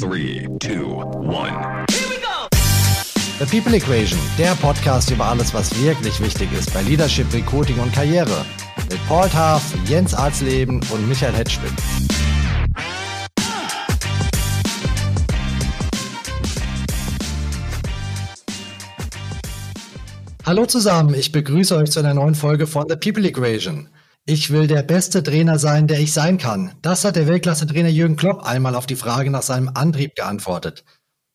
[0.00, 1.84] Three, two, one.
[3.40, 7.92] The People Equation, der Podcast über alles, was wirklich wichtig ist bei Leadership, Recruiting und
[7.92, 8.46] Karriere.
[8.88, 11.72] Mit Paul Taff, Jens Arzleben und Michael Hetschwin.
[20.46, 23.88] Hallo zusammen, ich begrüße euch zu einer neuen Folge von The People Equation.
[24.30, 26.72] Ich will der beste Trainer sein, der ich sein kann.
[26.82, 30.84] Das hat der Weltklasse-Trainer Jürgen Klopp einmal auf die Frage nach seinem Antrieb geantwortet.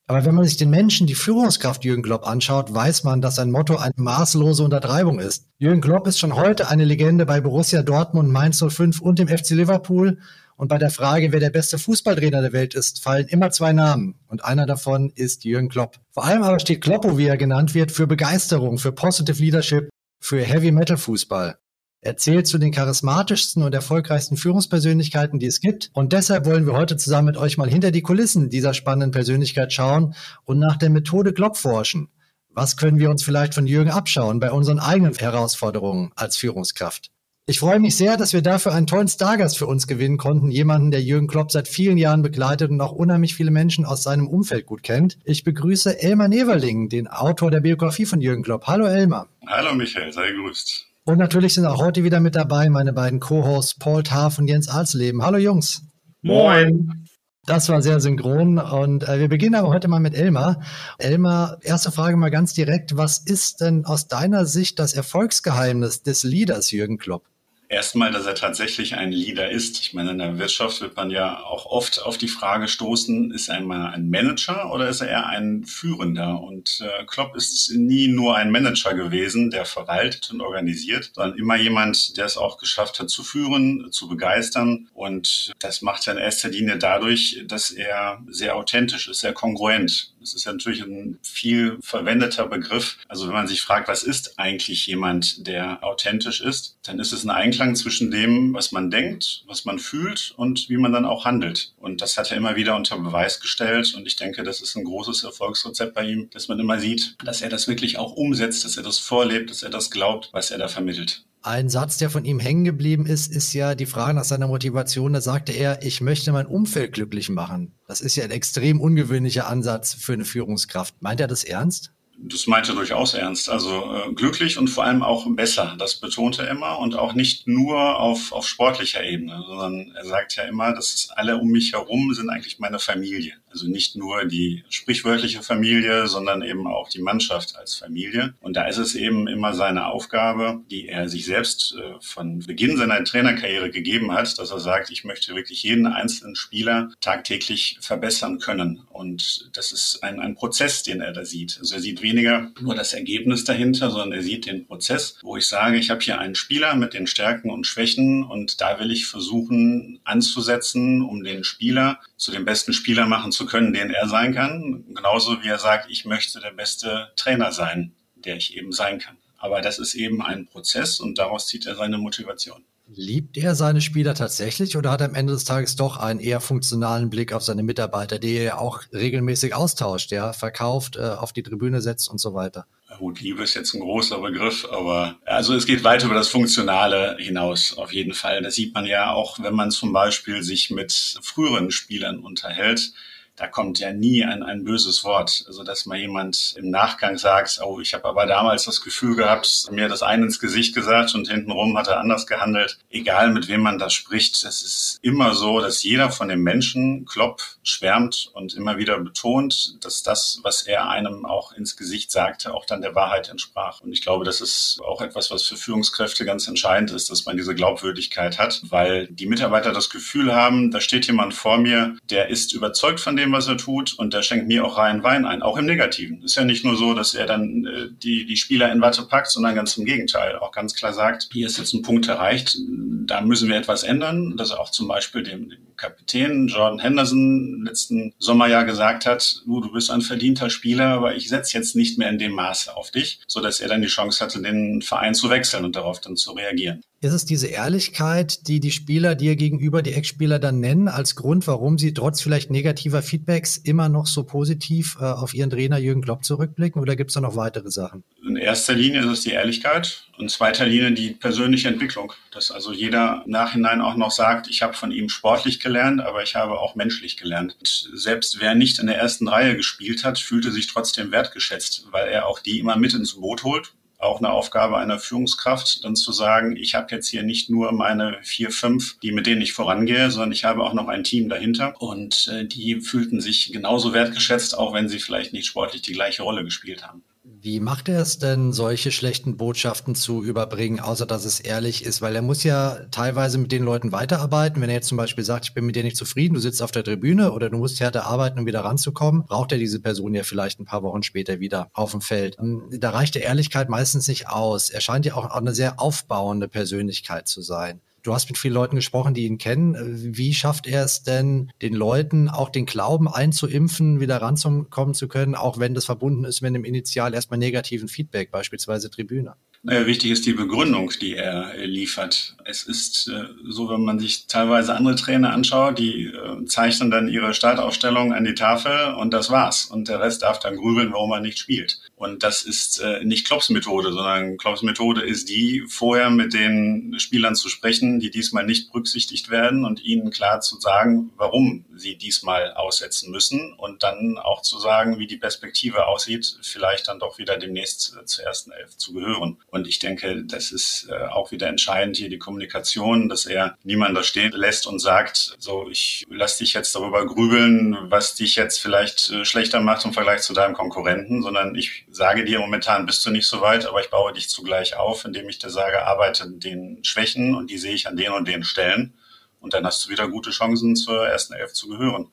[0.06, 3.50] Aber wenn man sich den Menschen, die Führungskraft Jürgen Klopp anschaut, weiß man, dass sein
[3.50, 5.48] Motto eine maßlose Untertreibung ist.
[5.58, 9.50] Jürgen Klopp ist schon heute eine Legende bei Borussia Dortmund, Mainz 05 und dem FC
[9.56, 10.20] Liverpool.
[10.56, 14.20] Und bei der Frage, wer der beste Fußballtrainer der Welt ist, fallen immer zwei Namen.
[14.28, 15.98] Und einer davon ist Jürgen Klopp.
[16.12, 19.90] Vor allem aber steht Kloppo, wie er genannt wird, für Begeisterung, für Positive Leadership,
[20.20, 21.58] für Heavy Metal Fußball.
[22.06, 25.90] Er zählt zu den charismatischsten und erfolgreichsten Führungspersönlichkeiten, die es gibt.
[25.94, 29.72] Und deshalb wollen wir heute zusammen mit euch mal hinter die Kulissen dieser spannenden Persönlichkeit
[29.72, 30.14] schauen
[30.44, 32.10] und nach der Methode Klopp forschen.
[32.50, 37.10] Was können wir uns vielleicht von Jürgen abschauen bei unseren eigenen Herausforderungen als Führungskraft?
[37.46, 40.52] Ich freue mich sehr, dass wir dafür einen tollen Stargast für uns gewinnen konnten.
[40.52, 44.28] Jemanden, der Jürgen Klopp seit vielen Jahren begleitet und auch unheimlich viele Menschen aus seinem
[44.28, 45.20] Umfeld gut kennt.
[45.24, 48.68] Ich begrüße Elmar Neverling, den Autor der Biografie von Jürgen Klopp.
[48.68, 49.30] Hallo Elmar.
[49.48, 50.93] Hallo Michael, sei gegrüßt.
[51.06, 54.70] Und natürlich sind auch heute wieder mit dabei meine beiden Co-Hosts Paul Taff und Jens
[54.70, 55.22] Alsleben.
[55.22, 55.82] Hallo Jungs.
[56.22, 57.08] Moin.
[57.46, 60.62] Das war sehr synchron und äh, wir beginnen aber heute mal mit Elmar.
[60.98, 62.96] Elmar, erste Frage mal ganz direkt.
[62.96, 67.26] Was ist denn aus deiner Sicht das Erfolgsgeheimnis des Leaders Jürgen Klopp?
[67.74, 69.80] Erstmal, dass er tatsächlich ein Leader ist.
[69.82, 73.50] Ich meine, in der Wirtschaft wird man ja auch oft auf die Frage stoßen, ist
[73.50, 76.40] er einmal ein Manager oder ist er eher ein Führender?
[76.40, 81.56] Und äh, Klopp ist nie nur ein Manager gewesen, der verwaltet und organisiert, sondern immer
[81.56, 84.88] jemand, der es auch geschafft hat zu führen, zu begeistern.
[84.94, 90.13] Und das macht er in erster Linie dadurch, dass er sehr authentisch ist, sehr kongruent.
[90.24, 92.98] Das ist ja natürlich ein viel verwendeter Begriff.
[93.10, 97.26] Also wenn man sich fragt, was ist eigentlich jemand, der authentisch ist, dann ist es
[97.26, 101.26] ein Einklang zwischen dem, was man denkt, was man fühlt und wie man dann auch
[101.26, 101.74] handelt.
[101.78, 103.94] Und das hat er immer wieder unter Beweis gestellt.
[103.96, 107.42] Und ich denke, das ist ein großes Erfolgsrezept bei ihm, dass man immer sieht, dass
[107.42, 110.58] er das wirklich auch umsetzt, dass er das vorlebt, dass er das glaubt, was er
[110.58, 111.26] da vermittelt.
[111.46, 115.12] Ein Satz, der von ihm hängen geblieben ist, ist ja die Frage nach seiner Motivation.
[115.12, 117.74] Da sagte er, ich möchte mein Umfeld glücklich machen.
[117.86, 120.96] Das ist ja ein extrem ungewöhnlicher Ansatz für eine Führungskraft.
[121.02, 121.92] Meint er das ernst?
[122.18, 123.50] Das meinte er durchaus ernst.
[123.50, 125.76] Also äh, glücklich und vor allem auch besser.
[125.78, 130.38] Das betonte er immer und auch nicht nur auf, auf sportlicher Ebene, sondern er sagt
[130.38, 133.34] ja immer, dass alle um mich herum sind eigentlich meine Familie.
[133.54, 138.34] Also nicht nur die sprichwörtliche Familie, sondern eben auch die Mannschaft als Familie.
[138.42, 142.78] Und da ist es eben immer seine Aufgabe, die er sich selbst äh, von Beginn
[142.78, 148.40] seiner Trainerkarriere gegeben hat, dass er sagt, ich möchte wirklich jeden einzelnen Spieler tagtäglich verbessern
[148.40, 148.82] können.
[148.90, 151.58] Und das ist ein, ein Prozess, den er da sieht.
[151.60, 155.46] Also er sieht weniger nur das Ergebnis dahinter, sondern er sieht den Prozess, wo ich
[155.46, 159.06] sage, ich habe hier einen Spieler mit den Stärken und Schwächen und da will ich
[159.06, 164.34] versuchen anzusetzen, um den Spieler zu dem besten Spieler machen zu können, den er sein
[164.34, 164.86] kann.
[164.94, 169.18] Genauso wie er sagt, ich möchte der beste Trainer sein, der ich eben sein kann.
[169.38, 172.64] Aber das ist eben ein Prozess und daraus zieht er seine Motivation.
[172.88, 176.42] Liebt er seine Spieler tatsächlich oder hat er am Ende des Tages doch einen eher
[176.42, 181.44] funktionalen Blick auf seine Mitarbeiter, die er auch regelmäßig austauscht, ja, verkauft, äh, auf die
[181.44, 182.66] Tribüne setzt und so weiter?
[183.00, 187.18] Gut, Liebe ist jetzt ein großer Begriff, aber also es geht weit über das Funktionale
[187.20, 188.42] hinaus, auf jeden Fall.
[188.42, 192.94] Das sieht man ja auch, wenn man zum Beispiel sich mit früheren Spielern unterhält
[193.36, 195.44] da kommt ja nie ein, ein böses Wort.
[195.48, 199.68] Also dass mal jemand im Nachgang sagt, oh, ich habe aber damals das Gefühl gehabt,
[199.72, 202.78] mir das eine ins Gesicht gesagt und hintenrum hat er anders gehandelt.
[202.90, 207.06] Egal mit wem man das spricht, es ist immer so, dass jeder von den Menschen
[207.06, 212.54] Klopp schwärmt und immer wieder betont, dass das, was er einem auch ins Gesicht sagte,
[212.54, 213.82] auch dann der Wahrheit entsprach.
[213.82, 217.38] Und ich glaube, das ist auch etwas, was für Führungskräfte ganz entscheidend ist, dass man
[217.38, 222.30] diese Glaubwürdigkeit hat, weil die Mitarbeiter das Gefühl haben, da steht jemand vor mir, der
[222.30, 225.26] ist überzeugt von dem, dem, was er tut und der schenkt mir auch rein Wein
[225.26, 226.22] ein, auch im Negativen.
[226.24, 229.32] Ist ja nicht nur so, dass er dann äh, die, die Spieler in Watte packt,
[229.32, 230.38] sondern ganz im Gegenteil.
[230.38, 232.58] Auch ganz klar sagt, hier ist jetzt ein Punkt erreicht,
[233.06, 234.38] da müssen wir etwas ändern.
[234.38, 239.62] Dass er auch zum Beispiel dem, dem Kapitän Jordan Henderson letzten Sommerjahr gesagt hat, du,
[239.62, 242.92] du bist ein verdienter Spieler, aber ich setze jetzt nicht mehr in dem Maße auf
[242.92, 246.16] dich, so dass er dann die Chance hatte, den Verein zu wechseln und darauf dann
[246.16, 246.84] zu reagieren.
[247.04, 251.46] Ist es diese Ehrlichkeit, die die Spieler dir gegenüber, die Ex-Spieler dann nennen, als Grund,
[251.48, 256.02] warum sie trotz vielleicht negativer Feedbacks immer noch so positiv äh, auf ihren Trainer Jürgen
[256.02, 258.06] Klopp zurückblicken oder gibt es da noch weitere Sachen?
[258.26, 262.14] In erster Linie ist es die Ehrlichkeit und in zweiter Linie die persönliche Entwicklung.
[262.32, 266.36] Dass also jeder Nachhinein auch noch sagt, ich habe von ihm sportlich gelernt, aber ich
[266.36, 267.58] habe auch menschlich gelernt.
[267.60, 272.08] Und selbst wer nicht in der ersten Reihe gespielt hat, fühlte sich trotzdem wertgeschätzt, weil
[272.08, 273.74] er auch die immer mit ins Boot holt
[274.04, 278.18] auch eine Aufgabe einer Führungskraft, dann zu sagen, ich habe jetzt hier nicht nur meine
[278.22, 281.82] vier, fünf, die mit denen ich vorangehe, sondern ich habe auch noch ein Team dahinter.
[281.82, 286.24] Und äh, die fühlten sich genauso wertgeschätzt, auch wenn sie vielleicht nicht sportlich die gleiche
[286.24, 287.04] Rolle gespielt haben.
[287.44, 292.02] Wie macht er es denn, solche schlechten Botschaften zu überbringen, außer dass es ehrlich ist?
[292.02, 294.62] Weil er muss ja teilweise mit den Leuten weiterarbeiten.
[294.62, 296.72] Wenn er jetzt zum Beispiel sagt, ich bin mit dir nicht zufrieden, du sitzt auf
[296.72, 300.24] der Tribüne oder du musst härter arbeiten, um wieder ranzukommen, braucht er diese Person ja
[300.24, 302.38] vielleicht ein paar Wochen später wieder auf dem Feld.
[302.40, 304.70] Ähm, da reicht der Ehrlichkeit meistens nicht aus.
[304.70, 307.82] Er scheint ja auch eine sehr aufbauende Persönlichkeit zu sein.
[308.04, 309.76] Du hast mit vielen Leuten gesprochen, die ihn kennen.
[310.16, 315.36] Wie schafft er es denn, den Leuten auch den Glauben einzuimpfen, wieder ranzukommen zu können,
[315.36, 319.36] auch wenn das verbunden ist mit einem initial erstmal negativen Feedback, beispielsweise Tribüne?
[319.66, 322.36] Naja, wichtig ist die Begründung, die er liefert.
[322.44, 327.08] Es ist äh, so, wenn man sich teilweise andere Trainer anschaut, die äh, zeichnen dann
[327.08, 329.64] ihre Startaufstellung an die Tafel und das war's.
[329.64, 331.80] Und der Rest darf dann grübeln, warum er nicht spielt.
[331.96, 336.96] Und das ist äh, nicht Klopps Methode, sondern Klopps Methode ist die, vorher mit den
[336.98, 341.96] Spielern zu sprechen, die diesmal nicht berücksichtigt werden und ihnen klar zu sagen, warum sie
[341.96, 347.18] diesmal aussetzen müssen und dann auch zu sagen, wie die Perspektive aussieht, vielleicht dann doch
[347.18, 349.38] wieder demnächst zur ersten Elf zu gehören.
[349.54, 353.94] Und ich denke, das ist äh, auch wieder entscheidend hier die Kommunikation, dass er niemanden
[353.94, 358.60] da stehen lässt und sagt, so, ich lass dich jetzt darüber grübeln, was dich jetzt
[358.60, 363.06] vielleicht äh, schlechter macht im Vergleich zu deinem Konkurrenten, sondern ich sage dir, momentan bist
[363.06, 366.32] du nicht so weit, aber ich baue dich zugleich auf, indem ich dir sage, arbeite
[366.32, 368.96] den Schwächen und die sehe ich an den und den Stellen.
[369.40, 372.10] Und dann hast du wieder gute Chancen, zur ersten Elf zu gehören.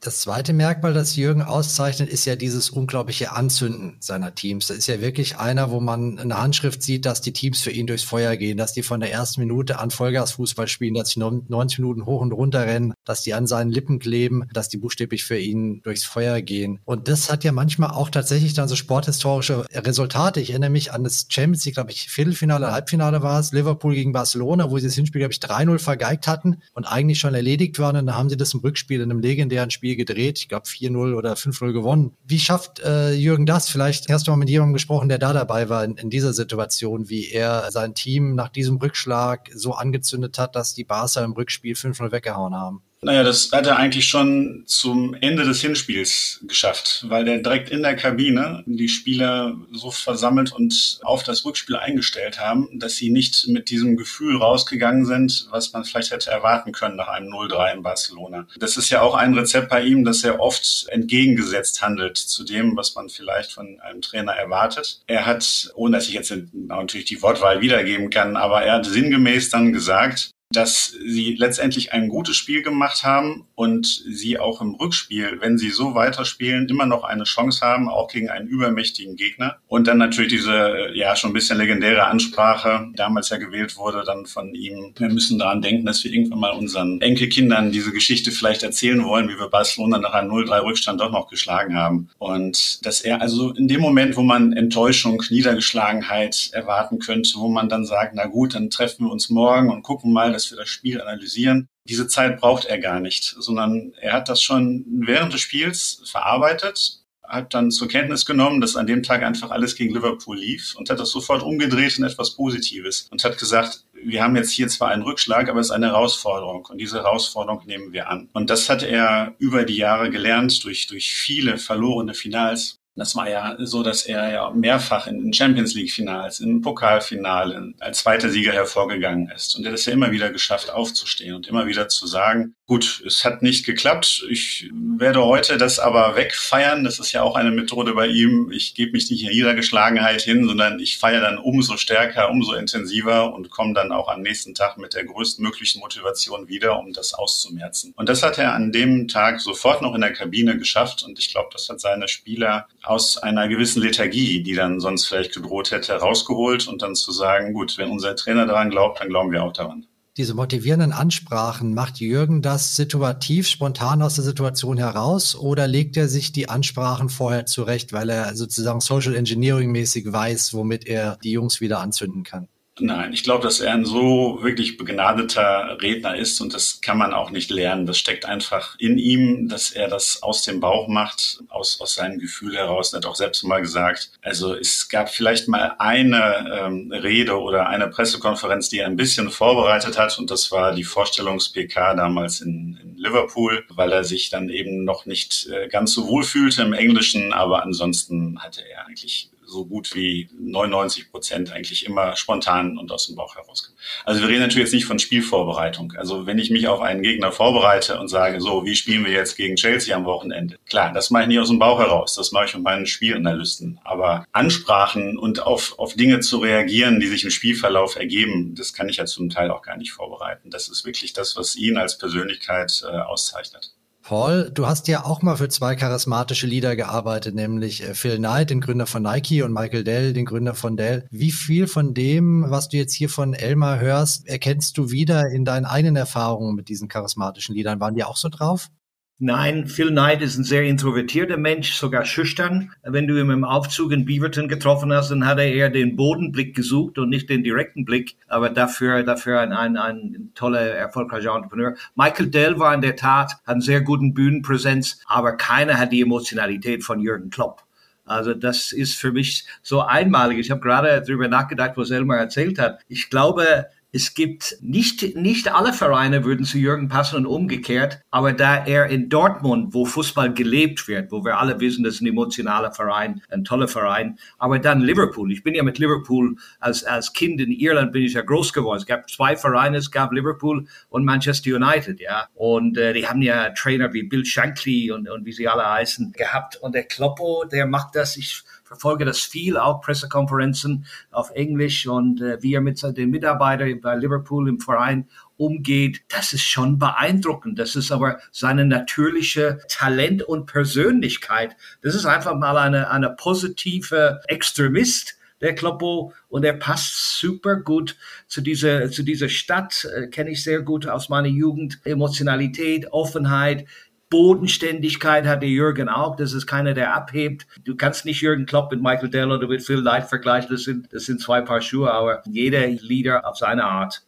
[0.00, 4.68] Das zweite Merkmal, das Jürgen auszeichnet, ist ja dieses unglaubliche Anzünden seiner Teams.
[4.68, 7.88] Das ist ja wirklich einer, wo man eine Handschrift sieht, dass die Teams für ihn
[7.88, 11.80] durchs Feuer gehen, dass die von der ersten Minute an Vollgasfußball spielen, dass sie 90
[11.80, 15.36] Minuten hoch und runter rennen, dass die an seinen Lippen kleben, dass die buchstäblich für
[15.36, 16.78] ihn durchs Feuer gehen.
[16.84, 20.40] Und das hat ja manchmal auch tatsächlich dann so sporthistorische Resultate.
[20.40, 24.12] Ich erinnere mich an das Champions League, glaube ich, Viertelfinale, Halbfinale war es, Liverpool gegen
[24.12, 27.96] Barcelona, wo sie das Hinspiel, glaube ich, 3-0 vergeigt hatten und eigentlich schon erledigt waren.
[27.96, 30.38] Und dann haben sie das im Rückspiel in einem legendären Spiel Spiel gedreht.
[30.38, 32.12] Ich glaube 4-0 oder 5-0 gewonnen.
[32.26, 33.70] Wie schafft äh, Jürgen das?
[33.70, 37.08] Vielleicht hast du mal mit jemandem gesprochen, der da dabei war in, in dieser Situation,
[37.08, 41.74] wie er sein Team nach diesem Rückschlag so angezündet hat, dass die Barca im Rückspiel
[41.74, 42.82] 5-0 weggehauen haben.
[43.00, 47.82] Naja, das hat er eigentlich schon zum Ende des Hinspiels geschafft, weil der direkt in
[47.82, 53.46] der Kabine die Spieler so versammelt und auf das Rückspiel eingestellt haben, dass sie nicht
[53.46, 57.82] mit diesem Gefühl rausgegangen sind, was man vielleicht hätte erwarten können nach einem 0-3 in
[57.82, 58.48] Barcelona.
[58.58, 62.76] Das ist ja auch ein Rezept bei ihm, dass er oft entgegengesetzt handelt zu dem,
[62.76, 65.02] was man vielleicht von einem Trainer erwartet.
[65.06, 69.50] Er hat, ohne dass ich jetzt natürlich die Wortwahl wiedergeben kann, aber er hat sinngemäß
[69.50, 75.38] dann gesagt, dass sie letztendlich ein gutes Spiel gemacht haben und sie auch im Rückspiel,
[75.40, 79.56] wenn sie so weiterspielen, immer noch eine Chance haben, auch gegen einen übermächtigen Gegner.
[79.66, 84.04] Und dann natürlich diese, ja, schon ein bisschen legendäre Ansprache, die damals ja gewählt wurde,
[84.06, 84.94] dann von ihm.
[84.96, 89.28] Wir müssen daran denken, dass wir irgendwann mal unseren Enkelkindern diese Geschichte vielleicht erzählen wollen,
[89.28, 92.10] wie wir Barcelona nach einem 0-3 Rückstand doch noch geschlagen haben.
[92.18, 97.68] Und dass er also in dem Moment, wo man Enttäuschung, Niedergeschlagenheit erwarten könnte, wo man
[97.68, 100.68] dann sagt, na gut, dann treffen wir uns morgen und gucken mal, dass wir das
[100.68, 101.68] Spiel analysieren.
[101.88, 106.98] Diese Zeit braucht er gar nicht, sondern er hat das schon während des Spiels verarbeitet,
[107.28, 110.88] hat dann zur Kenntnis genommen, dass an dem Tag einfach alles gegen Liverpool lief und
[110.90, 114.88] hat das sofort umgedreht in etwas Positives und hat gesagt, wir haben jetzt hier zwar
[114.88, 118.28] einen Rückschlag, aber es ist eine Herausforderung und diese Herausforderung nehmen wir an.
[118.32, 123.28] Und das hat er über die Jahre gelernt durch, durch viele verlorene Finals das war
[123.28, 128.52] ja so, dass er ja mehrfach in Champions League Finals, in Pokalfinalen als zweiter Sieger
[128.52, 129.56] hervorgegangen ist.
[129.56, 133.02] Und er hat es ja immer wieder geschafft, aufzustehen und immer wieder zu sagen, gut,
[133.06, 134.26] es hat nicht geklappt.
[134.28, 136.84] Ich werde heute das aber wegfeiern.
[136.84, 138.52] Das ist ja auch eine Methode bei ihm.
[138.52, 142.52] Ich gebe mich nicht in jeder Geschlagenheit hin, sondern ich feiere dann umso stärker, umso
[142.52, 147.14] intensiver und komme dann auch am nächsten Tag mit der größtmöglichen Motivation wieder, um das
[147.14, 147.94] auszumerzen.
[147.96, 151.02] Und das hat er an dem Tag sofort noch in der Kabine geschafft.
[151.02, 155.32] Und ich glaube, das hat seine Spieler aus einer gewissen Lethargie, die dann sonst vielleicht
[155.32, 159.32] gedroht hätte, rausgeholt und dann zu sagen, gut, wenn unser Trainer daran glaubt, dann glauben
[159.32, 159.86] wir auch daran.
[160.18, 166.08] Diese motivierenden Ansprachen, macht Jürgen das situativ, spontan aus der Situation heraus oder legt er
[166.08, 171.30] sich die Ansprachen vorher zurecht, weil er sozusagen Social Engineering mäßig weiß, womit er die
[171.30, 172.48] Jungs wieder anzünden kann?
[172.80, 177.12] Nein, ich glaube, dass er ein so wirklich begnadeter Redner ist und das kann man
[177.12, 177.86] auch nicht lernen.
[177.86, 182.18] Das steckt einfach in ihm, dass er das aus dem Bauch macht, aus, aus seinem
[182.18, 182.92] Gefühl heraus.
[182.92, 187.68] Er hat auch selbst mal gesagt, also es gab vielleicht mal eine ähm, Rede oder
[187.68, 192.78] eine Pressekonferenz, die er ein bisschen vorbereitet hat und das war die Vorstellungs-PK damals in,
[192.82, 196.72] in Liverpool, weil er sich dann eben noch nicht äh, ganz so wohl fühlte im
[196.72, 202.92] Englischen, aber ansonsten hatte er eigentlich so gut wie 99 Prozent eigentlich immer spontan und
[202.92, 203.78] aus dem Bauch herauskommen.
[204.04, 205.94] Also wir reden natürlich jetzt nicht von Spielvorbereitung.
[205.96, 209.36] Also wenn ich mich auf einen Gegner vorbereite und sage, so, wie spielen wir jetzt
[209.36, 210.56] gegen Chelsea am Wochenende?
[210.68, 212.14] Klar, das mache ich nicht aus dem Bauch heraus.
[212.14, 213.80] Das mache ich mit meinen Spielanalysten.
[213.84, 218.88] Aber Ansprachen und auf, auf Dinge zu reagieren, die sich im Spielverlauf ergeben, das kann
[218.88, 220.50] ich ja zum Teil auch gar nicht vorbereiten.
[220.50, 223.77] Das ist wirklich das, was ihn als Persönlichkeit äh, auszeichnet.
[224.08, 228.48] Paul, du hast ja auch mal für zwei charismatische Leader gearbeitet, nämlich äh, Phil Knight,
[228.48, 231.06] den Gründer von Nike, und Michael Dell, den Gründer von Dell.
[231.10, 235.44] Wie viel von dem, was du jetzt hier von Elmar hörst, erkennst du wieder in
[235.44, 237.80] deinen eigenen Erfahrungen mit diesen charismatischen Leadern?
[237.80, 238.70] Waren die auch so drauf?
[239.20, 242.70] Nein, Phil Knight ist ein sehr introvertierter Mensch, sogar schüchtern.
[242.84, 246.54] Wenn du ihn im Aufzug in Beaverton getroffen hast, dann hat er eher den Bodenblick
[246.54, 251.74] gesucht und nicht den direkten Blick, aber dafür, dafür ein, ein, ein toller, erfolgreicher Entrepreneur.
[251.96, 256.02] Michael Dell war in der Tat, hat einen sehr guten Bühnenpräsenz, aber keiner hat die
[256.02, 257.64] Emotionalität von Jürgen Klopp.
[258.04, 260.38] Also das ist für mich so einmalig.
[260.38, 262.82] Ich habe gerade darüber nachgedacht, was Elmar erzählt hat.
[262.86, 268.32] Ich glaube, es gibt nicht, nicht alle Vereine würden zu Jürgen passen und umgekehrt, aber
[268.32, 272.08] da er in Dortmund, wo Fußball gelebt wird, wo wir alle wissen, das ist ein
[272.08, 275.32] emotionaler Verein, ein toller Verein, aber dann Liverpool.
[275.32, 278.78] Ich bin ja mit Liverpool als, als Kind in Irland bin ich ja groß geworden.
[278.78, 282.28] Es gab zwei Vereine, es gab Liverpool und Manchester United, ja.
[282.34, 286.12] Und äh, die haben ja Trainer wie Bill Shankly und, und wie sie alle heißen
[286.12, 286.56] gehabt.
[286.56, 292.20] Und der Kloppo, der macht das, ich verfolge das viel, auch Pressekonferenzen auf Englisch und
[292.20, 295.08] äh, wie er mit den Mitarbeitern bei Liverpool im Verein
[295.38, 297.58] umgeht, das ist schon beeindruckend.
[297.58, 301.56] Das ist aber seine natürliche Talent und Persönlichkeit.
[301.82, 307.96] Das ist einfach mal eine, eine positive Extremist der Kloppo und er passt super gut
[308.26, 313.66] zu dieser zu dieser Stadt äh, kenne ich sehr gut aus meiner Jugend Emotionalität Offenheit
[314.10, 316.16] Bodenständigkeit hat der Jürgen auch.
[316.16, 317.46] Das ist keiner, der abhebt.
[317.64, 320.50] Du kannst nicht Jürgen Klopp mit Michael Dell oder mit Phil Knight vergleichen.
[320.50, 324.02] Das sind, das sind zwei Paar Schuhe, aber jeder Leader auf seine Art.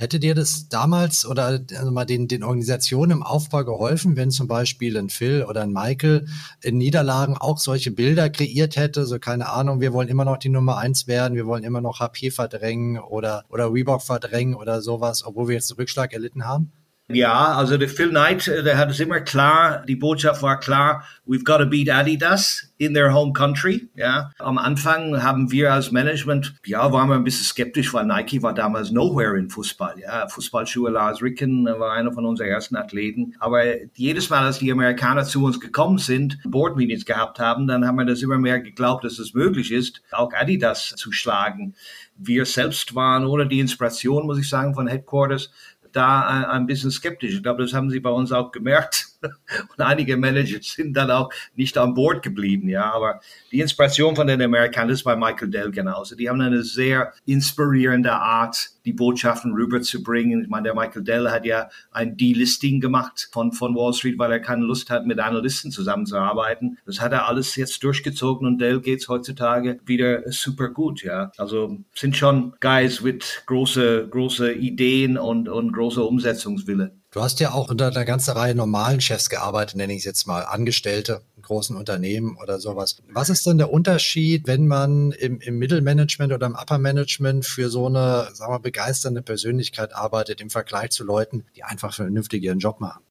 [0.00, 4.48] Hätte dir das damals oder also mal den, den Organisationen im Aufbau geholfen, wenn zum
[4.48, 6.26] Beispiel ein Phil oder ein Michael
[6.62, 9.04] in Niederlagen auch solche Bilder kreiert hätte?
[9.04, 12.00] So keine Ahnung, wir wollen immer noch die Nummer eins werden, wir wollen immer noch
[12.00, 16.72] HP verdrängen oder, oder Reebok verdrängen oder sowas, obwohl wir jetzt einen Rückschlag erlitten haben?
[17.12, 21.04] Ja, also der Phil Knight, äh, der hat es immer klar, die Botschaft war klar,
[21.26, 23.88] we've got to beat Adidas in their home country.
[23.94, 28.42] Ja, am Anfang haben wir als Management, ja, waren wir ein bisschen skeptisch, weil Nike
[28.42, 29.96] war damals nowhere in Fußball.
[30.00, 33.34] Ja, Fußballschuhe Lars Ricken war einer von unseren ersten Athleten.
[33.38, 33.62] Aber
[33.94, 37.96] jedes Mal, als die Amerikaner zu uns gekommen sind, Board Meetings gehabt haben, dann haben
[37.96, 41.74] wir das immer mehr geglaubt, dass es möglich ist, auch Adidas zu schlagen.
[42.16, 45.50] Wir selbst waren ohne die Inspiration, muss ich sagen, von Headquarters
[45.92, 47.34] da ein bisschen skeptisch.
[47.34, 49.08] Ich glaube, das haben sie bei uns auch gemerkt.
[49.76, 52.92] Und einige Manager sind dann auch nicht an Bord geblieben, ja.
[52.92, 53.20] Aber
[53.52, 56.16] die Inspiration von den Amerikanern ist bei Michael Dell genauso.
[56.16, 60.42] Die haben eine sehr inspirierende Art, die Botschaften rüberzubringen.
[60.42, 64.32] Ich meine, der Michael Dell hat ja ein Delisting gemacht von, von Wall Street, weil
[64.32, 66.78] er keine Lust hat, mit Analysten zusammenzuarbeiten.
[66.86, 71.30] Das hat er alles jetzt durchgezogen und Dell geht's heutzutage wieder super gut, ja.
[71.36, 76.99] Also sind schon Guys mit große, große Ideen und, und große Umsetzungswille.
[77.12, 80.26] Du hast ja auch unter einer ganzen Reihe normalen Chefs gearbeitet, nenne ich es jetzt
[80.28, 82.98] mal, Angestellte in großen Unternehmen oder sowas.
[83.08, 87.68] Was ist denn der Unterschied, wenn man im, im Mittelmanagement oder im Upper Management für
[87.68, 92.60] so eine, sagen wir, begeisternde Persönlichkeit arbeitet im Vergleich zu Leuten, die einfach vernünftig ihren
[92.60, 93.02] Job machen?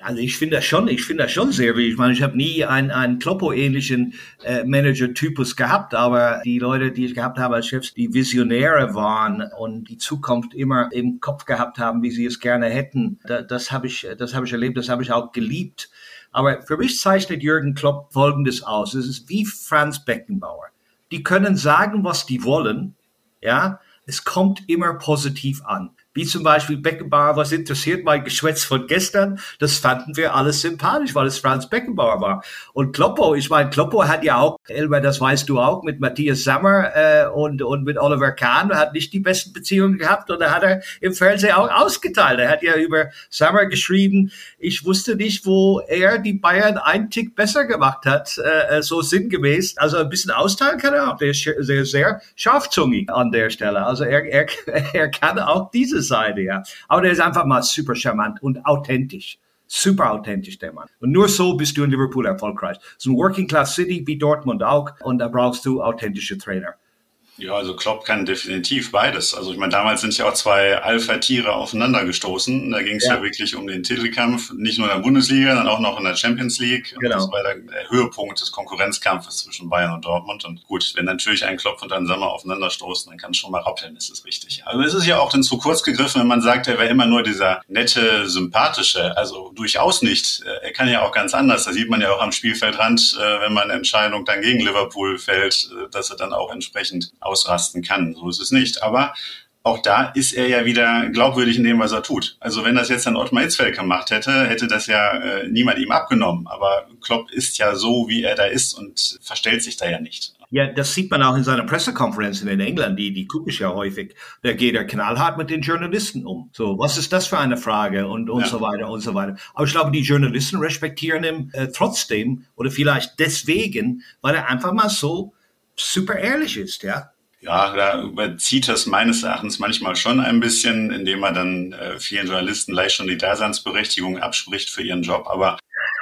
[0.00, 1.94] Also ich finde das schon, ich finde das schon sehr wichtig.
[1.94, 4.14] Ich meine, ich habe nie einen, einen Kloppo-ähnlichen
[4.44, 9.42] äh, Manager-Typus gehabt, aber die Leute, die ich gehabt habe als Chefs, die Visionäre waren
[9.58, 13.72] und die Zukunft immer im Kopf gehabt haben, wie sie es gerne hätten, da, das
[13.72, 15.90] habe ich, das habe ich erlebt, das habe ich auch geliebt.
[16.30, 20.66] Aber für mich zeichnet Jürgen Klopp Folgendes aus: Es ist wie Franz Beckenbauer.
[21.10, 22.94] Die können sagen, was die wollen,
[23.42, 23.80] ja.
[24.06, 29.38] Es kommt immer positiv an wie zum Beispiel Beckenbauer, was interessiert mein Geschwätz von gestern?
[29.60, 32.44] Das fanden wir alles sympathisch, weil es Franz Beckenbauer war.
[32.72, 36.42] Und Kloppo, ich meine, Kloppo hat ja auch, Elmer, das weißt du auch, mit Matthias
[36.42, 40.50] Sammer äh, und, und mit Oliver Kahn, hat nicht die besten Beziehungen gehabt und da
[40.50, 42.40] hat er im Fernsehen auch ausgeteilt.
[42.40, 47.36] Er hat ja über Sammer geschrieben, ich wusste nicht, wo er die Bayern einen Tick
[47.36, 49.76] besser gemacht hat, äh, so sinngemäß.
[49.76, 51.18] Also ein bisschen austeilen kann er auch.
[51.18, 53.86] Der ist sehr, sehr scharfzungig an der Stelle.
[53.86, 54.46] Also er, er,
[54.94, 56.62] er kann auch diese Seite, ja.
[56.88, 59.38] Aber der ist einfach mal super charmant und authentisch.
[59.66, 60.88] Super authentisch, der Mann.
[60.98, 62.78] Und nur so bist du in Liverpool erfolgreich.
[62.96, 64.92] So ein Working Class City wie Dortmund auch.
[65.02, 66.74] Und da brauchst du authentische Trainer.
[67.38, 69.32] Ja, also Klopp kann definitiv beides.
[69.32, 72.70] Also ich meine, damals sind ja auch zwei Alpha-Tiere aufeinander gestoßen.
[72.72, 73.16] Da ging es ja.
[73.16, 73.22] ja.
[73.22, 76.58] wirklich um den Titelkampf, nicht nur in der Bundesliga, sondern auch noch in der Champions
[76.58, 76.96] League.
[76.98, 77.14] Genau.
[77.14, 80.44] das war der Höhepunkt des Konkurrenzkampfes zwischen Bayern und Dortmund.
[80.44, 83.52] Und gut, wenn natürlich ein Klopp und ein Sommer aufeinander stoßen, dann kann es schon
[83.52, 84.66] mal rappeln, ist es richtig.
[84.66, 87.06] Also es ist ja auch dann zu kurz gegriffen, wenn man sagt, er wäre immer
[87.06, 89.16] nur dieser nette, sympathische.
[89.16, 90.42] Also durchaus nicht.
[90.62, 91.64] Er kann ja auch ganz anders.
[91.64, 95.18] Da sieht man ja auch am Spielfeldrand, äh, wenn man eine Entscheidung dann gegen Liverpool
[95.18, 98.14] fällt, äh, dass er dann auch entsprechend ausrasten kann.
[98.14, 98.82] So ist es nicht.
[98.82, 99.14] Aber
[99.68, 102.36] auch da ist er ja wieder glaubwürdig in dem, was er tut.
[102.40, 105.90] Also wenn das jetzt dann Ottmar Hitzfeld gemacht hätte, hätte das ja äh, niemand ihm
[105.90, 106.46] abgenommen.
[106.46, 110.32] Aber Klopp ist ja so, wie er da ist und verstellt sich da ja nicht.
[110.50, 113.74] Ja, das sieht man auch in seiner Pressekonferenzen in England, die, die gucke ich ja
[113.74, 114.14] häufig.
[114.42, 116.48] Da geht er knallhart mit den Journalisten um.
[116.54, 118.46] So, was ist das für eine Frage und, und ja.
[118.46, 119.36] so weiter und so weiter.
[119.52, 124.72] Aber ich glaube, die Journalisten respektieren ihn äh, trotzdem oder vielleicht deswegen, weil er einfach
[124.72, 125.34] mal so
[125.76, 127.10] super ehrlich ist, ja.
[127.40, 132.26] Ja, da überzieht das meines Erachtens manchmal schon ein bisschen, indem er dann äh, vielen
[132.26, 135.28] Journalisten leicht schon die Daseinsberechtigung abspricht für ihren Job.
[135.28, 135.56] Aber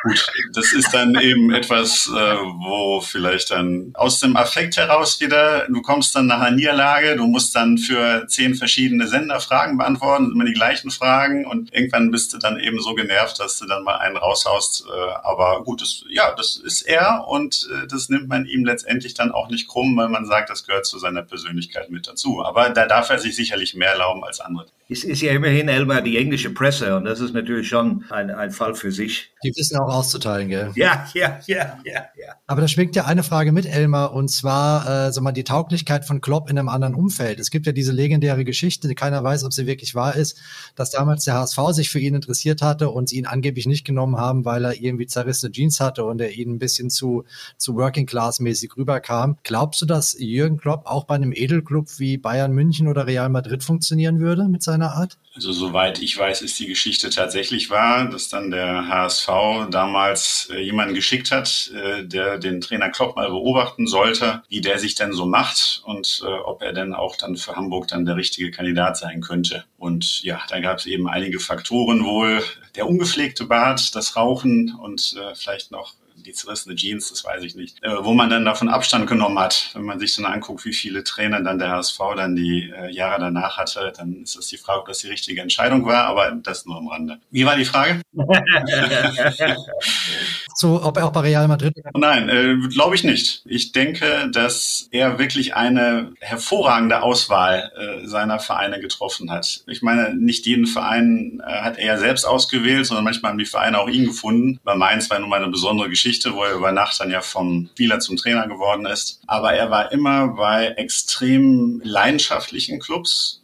[0.06, 5.66] Gut, das ist dann eben etwas, äh, wo vielleicht dann aus dem Affekt heraus wieder,
[5.68, 10.30] du kommst dann nach einer Niederlage, du musst dann für zehn verschiedene Sender Fragen beantworten,
[10.32, 13.82] immer die gleichen Fragen und irgendwann bist du dann eben so genervt, dass du dann
[13.82, 14.84] mal einen raushaust.
[14.86, 19.14] Äh, aber gut, das, ja, das ist er und äh, das nimmt man ihm letztendlich
[19.14, 22.44] dann auch nicht krumm, weil man sagt, das gehört zu seiner Persönlichkeit mit dazu.
[22.44, 24.66] Aber da darf er sich sicherlich mehr erlauben als andere.
[24.88, 28.52] Es ist ja immerhin, Elmar, die englische Presse und das ist natürlich schon ein, ein
[28.52, 29.32] Fall für sich.
[29.42, 30.70] Die wissen auch auszuteilen, gell?
[30.76, 32.34] Ja, ja, ja, ja, ja.
[32.46, 36.04] Aber da schwingt ja eine Frage mit, Elmar, und zwar, äh, sag mal, die Tauglichkeit
[36.04, 37.40] von Klopp in einem anderen Umfeld.
[37.40, 40.38] Es gibt ja diese legendäre Geschichte, die keiner weiß, ob sie wirklich wahr ist,
[40.76, 44.16] dass damals der HSV sich für ihn interessiert hatte und sie ihn angeblich nicht genommen
[44.16, 47.24] haben, weil er irgendwie zerrissene Jeans hatte und er ihnen ein bisschen zu,
[47.56, 49.36] zu Working Class mäßig rüberkam.
[49.42, 53.64] Glaubst du, dass Jürgen Klopp auch bei einem Edelclub wie Bayern München oder Real Madrid
[53.64, 55.16] funktionieren würde mit seiner Art?
[55.34, 59.28] Also soweit ich weiß, ist die Geschichte tatsächlich wahr, dass dann der HSV
[59.70, 64.78] damals äh, jemanden geschickt hat, äh, der den Trainer Klopp mal beobachten sollte, wie der
[64.78, 68.16] sich denn so macht und äh, ob er denn auch dann für Hamburg dann der
[68.16, 69.64] richtige Kandidat sein könnte.
[69.76, 72.42] Und ja, da gab es eben einige Faktoren wohl.
[72.74, 75.94] Der ungepflegte Bart, das Rauchen und äh, vielleicht noch
[76.26, 79.70] die zerrissene Jeans, das weiß ich nicht, äh, wo man dann davon Abstand genommen hat.
[79.74, 83.20] Wenn man sich dann anguckt, wie viele Trainer dann der HSV dann die äh, Jahre
[83.20, 86.66] danach hatte, dann ist das die Frage, ob das die richtige Entscheidung war, aber das
[86.66, 87.20] nur am Rande.
[87.30, 88.02] Wie war die Frage?
[90.58, 91.74] so, ob er auch bei Real Madrid?
[91.94, 93.42] Nein, äh, glaube ich nicht.
[93.44, 99.64] Ich denke, dass er wirklich eine hervorragende Auswahl äh, seiner Vereine getroffen hat.
[99.66, 103.78] Ich meine, nicht jeden Verein äh, hat er selbst ausgewählt, sondern manchmal haben die Vereine
[103.78, 104.58] auch ihn gefunden.
[104.64, 107.68] Bei Mainz war nun mal eine besondere Geschichte, wo er über Nacht dann ja vom
[107.72, 109.20] Spieler zum Trainer geworden ist.
[109.26, 113.42] Aber er war immer bei extrem leidenschaftlichen Clubs,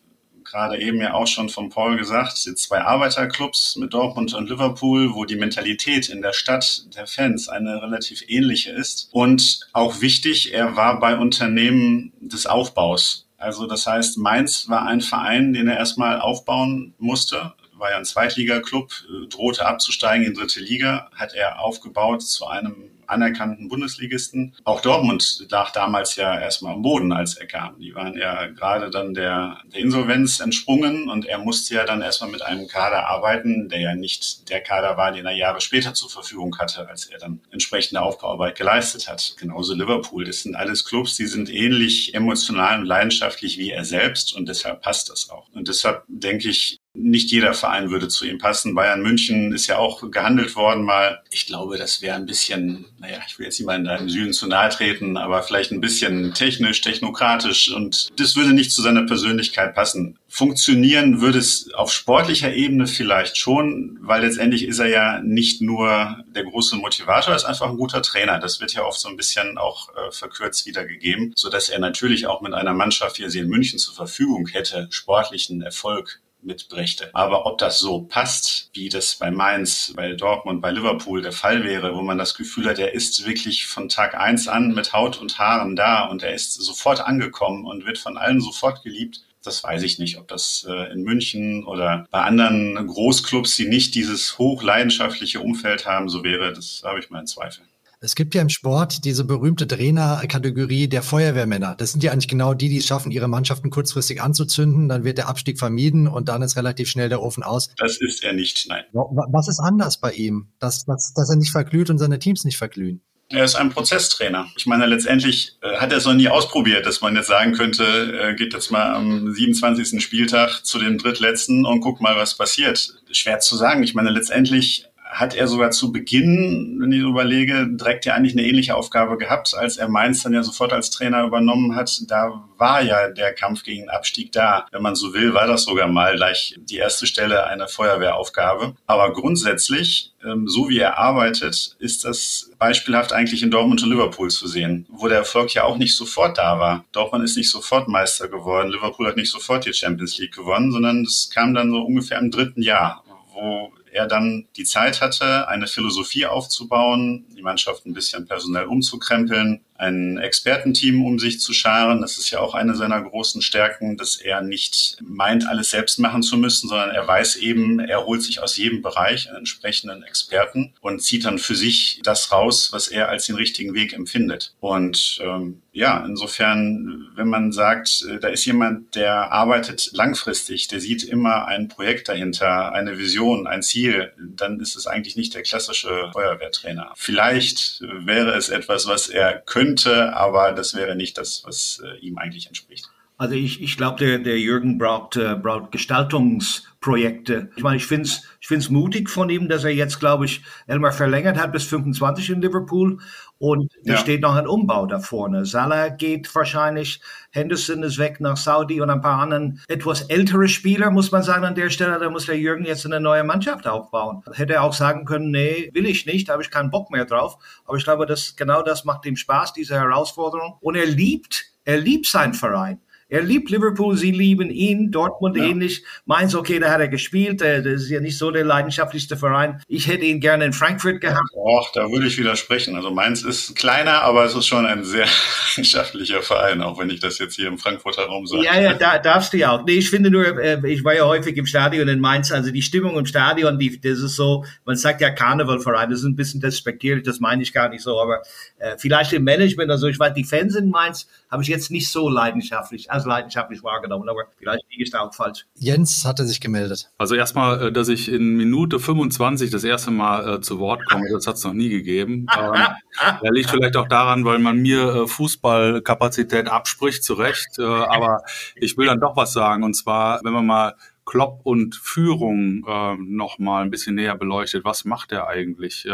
[0.52, 5.24] gerade eben ja auch schon von Paul gesagt, zwei Arbeiterclubs mit Dortmund und Liverpool, wo
[5.24, 9.08] die Mentalität in der Stadt der Fans eine relativ ähnliche ist.
[9.12, 13.26] Und auch wichtig, er war bei Unternehmen des Aufbaus.
[13.38, 18.04] Also das heißt, Mainz war ein Verein, den er erstmal aufbauen musste war ja ein
[18.04, 24.54] Zweitligaklub, äh, drohte abzusteigen in dritte Liga, hat er aufgebaut zu einem anerkannten Bundesligisten.
[24.64, 27.78] Auch Dortmund lag damals ja erstmal am Boden, als er kam.
[27.78, 32.30] Die waren ja gerade dann der, der Insolvenz entsprungen und er musste ja dann erstmal
[32.30, 36.10] mit einem Kader arbeiten, der ja nicht der Kader war, den er Jahre später zur
[36.10, 39.34] Verfügung hatte, als er dann entsprechende Aufbauarbeit geleistet hat.
[39.38, 40.24] Genauso Liverpool.
[40.24, 44.82] Das sind alles Clubs, die sind ähnlich emotional und leidenschaftlich wie er selbst und deshalb
[44.82, 45.48] passt das auch.
[45.52, 48.74] Und deshalb denke ich, nicht jeder Verein würde zu ihm passen.
[48.74, 51.22] Bayern München ist ja auch gehandelt worden mal.
[51.30, 54.46] Ich glaube, das wäre ein bisschen, naja, ich will jetzt niemandem da im Süden zu
[54.46, 59.74] nahe treten, aber vielleicht ein bisschen technisch, technokratisch und das würde nicht zu seiner Persönlichkeit
[59.74, 60.18] passen.
[60.28, 66.24] Funktionieren würde es auf sportlicher Ebene vielleicht schon, weil letztendlich ist er ja nicht nur
[66.34, 68.38] der große Motivator, er ist einfach ein guter Trainer.
[68.38, 72.26] Das wird ja oft so ein bisschen auch äh, verkürzt wiedergegeben, so dass er natürlich
[72.26, 77.10] auch mit einer Mannschaft, wie er sie in München zur Verfügung hätte, sportlichen Erfolg mitbrächte.
[77.14, 81.64] Aber ob das so passt, wie das bei Mainz, bei Dortmund, bei Liverpool der Fall
[81.64, 85.20] wäre, wo man das Gefühl hat, er ist wirklich von Tag eins an mit Haut
[85.20, 89.64] und Haaren da und er ist sofort angekommen und wird von allen sofort geliebt, das
[89.64, 94.38] weiß ich nicht, ob das äh, in München oder bei anderen Großclubs, die nicht dieses
[94.38, 96.52] hochleidenschaftliche Umfeld haben, so wäre.
[96.52, 97.64] Das habe ich meinen Zweifel.
[98.04, 101.76] Es gibt ja im Sport diese berühmte Trainerkategorie der Feuerwehrmänner.
[101.78, 104.88] Das sind ja eigentlich genau die, die es schaffen, ihre Mannschaften kurzfristig anzuzünden.
[104.88, 107.72] Dann wird der Abstieg vermieden und dann ist relativ schnell der Ofen aus.
[107.76, 108.82] Das ist er nicht, nein.
[108.92, 112.56] Was ist anders bei ihm, dass, dass, dass er nicht verglüht und seine Teams nicht
[112.56, 113.02] verglühen?
[113.28, 114.48] Er ist ein Prozesstrainer.
[114.56, 117.84] Ich meine, letztendlich äh, hat er es noch nie ausprobiert, dass man jetzt sagen könnte,
[117.84, 120.02] äh, geht jetzt mal am 27.
[120.02, 122.94] Spieltag zu dem drittletzten und guck mal, was passiert.
[123.12, 123.84] Schwer zu sagen.
[123.84, 128.46] Ich meine, letztendlich hat er sogar zu Beginn, wenn ich überlege, direkt ja eigentlich eine
[128.46, 132.00] ähnliche Aufgabe gehabt, als er Mainz dann ja sofort als Trainer übernommen hat.
[132.08, 134.66] Da war ja der Kampf gegen den Abstieg da.
[134.72, 138.74] Wenn man so will, war das sogar mal gleich die erste Stelle einer Feuerwehraufgabe.
[138.86, 144.30] Aber grundsätzlich, ähm, so wie er arbeitet, ist das beispielhaft eigentlich in Dortmund und Liverpool
[144.30, 146.86] zu sehen, wo der Erfolg ja auch nicht sofort da war.
[146.92, 151.02] Dortmund ist nicht sofort Meister geworden, Liverpool hat nicht sofort die Champions League gewonnen, sondern
[151.02, 155.66] es kam dann so ungefähr im dritten Jahr, wo er dann die Zeit hatte, eine
[155.66, 162.00] Philosophie aufzubauen, die Mannschaft ein bisschen personell umzukrempeln, ein Expertenteam um sich zu scharen.
[162.00, 166.22] Das ist ja auch eine seiner großen Stärken, dass er nicht meint, alles selbst machen
[166.22, 170.72] zu müssen, sondern er weiß eben, er holt sich aus jedem Bereich einen entsprechenden Experten
[170.80, 174.54] und zieht dann für sich das raus, was er als den richtigen Weg empfindet.
[174.60, 180.80] Und ähm, ja, insofern, wenn man sagt, äh, da ist jemand, der arbeitet langfristig, der
[180.80, 185.42] sieht immer ein Projekt dahinter, eine Vision, ein Ziel, dann ist es eigentlich nicht der
[185.42, 186.92] klassische Feuerwehrtrainer.
[186.94, 192.18] Vielleicht wäre es etwas, was er könnte, aber das wäre nicht das, was äh, ihm
[192.18, 192.88] eigentlich entspricht.
[193.18, 197.50] Also ich, ich glaube, der, der Jürgen braucht, äh, braucht Gestaltungsprojekte.
[197.54, 200.42] Ich meine, ich finde es ich find's mutig von ihm, dass er jetzt, glaube ich,
[200.66, 202.98] Elmar verlängert hat bis 25 in Liverpool
[203.42, 203.98] und da ja.
[203.98, 205.44] steht noch ein Umbau da vorne.
[205.44, 207.00] Salah geht wahrscheinlich,
[207.32, 211.44] Henderson ist weg nach Saudi und ein paar anderen etwas ältere Spieler, muss man sagen,
[211.44, 214.22] an der Stelle, da muss der Jürgen jetzt eine neue Mannschaft aufbauen.
[214.32, 217.36] Hätte er auch sagen können, nee, will ich nicht, habe ich keinen Bock mehr drauf.
[217.64, 220.58] Aber ich glaube, dass genau das macht ihm Spaß, diese Herausforderung.
[220.60, 222.80] Und er liebt, er liebt seinen Verein.
[223.12, 225.44] Er liebt Liverpool, sie lieben ihn, Dortmund ja.
[225.44, 225.84] ähnlich.
[226.06, 229.60] Mainz, okay, da hat er gespielt, das ist ja nicht so der leidenschaftlichste Verein.
[229.68, 231.28] Ich hätte ihn gerne in Frankfurt gehabt.
[231.34, 232.74] Och, da würde ich widersprechen.
[232.74, 235.04] Also Mainz ist kleiner, aber es ist schon ein sehr
[235.56, 238.46] leidenschaftlicher Verein, auch wenn ich das jetzt hier im Frankfurter Raum sage.
[238.46, 239.66] Ja, ja, da darfst du ja auch.
[239.66, 242.62] Nee, ich finde nur, äh, ich war ja häufig im Stadion in Mainz, also die
[242.62, 246.40] Stimmung im Stadion, die, das ist so, man sagt ja Karnevalverein, das ist ein bisschen
[246.40, 248.22] despektierlich, das meine ich gar nicht so, aber
[248.56, 251.90] äh, vielleicht im Management, also ich weiß, die Fans in Mainz habe ich jetzt nicht
[251.90, 252.90] so leidenschaftlich.
[252.90, 255.46] Also leidenschaftlich wahrgenommen, aber vielleicht liege ich da auch falsch.
[255.54, 256.90] Jens hatte sich gemeldet.
[256.98, 261.04] Also erstmal, äh, dass ich in Minute 25 das erste Mal äh, zu Wort komme,
[261.12, 262.26] das hat es noch nie gegeben.
[262.38, 262.54] ähm,
[263.00, 267.58] da liegt vielleicht auch daran, weil man mir äh, Fußballkapazität abspricht, zu Recht.
[267.58, 268.22] Äh, aber
[268.56, 269.62] ich will dann doch was sagen.
[269.64, 274.64] Und zwar, wenn man mal Klopp und Führung äh, noch mal ein bisschen näher beleuchtet.
[274.64, 275.86] Was macht er eigentlich?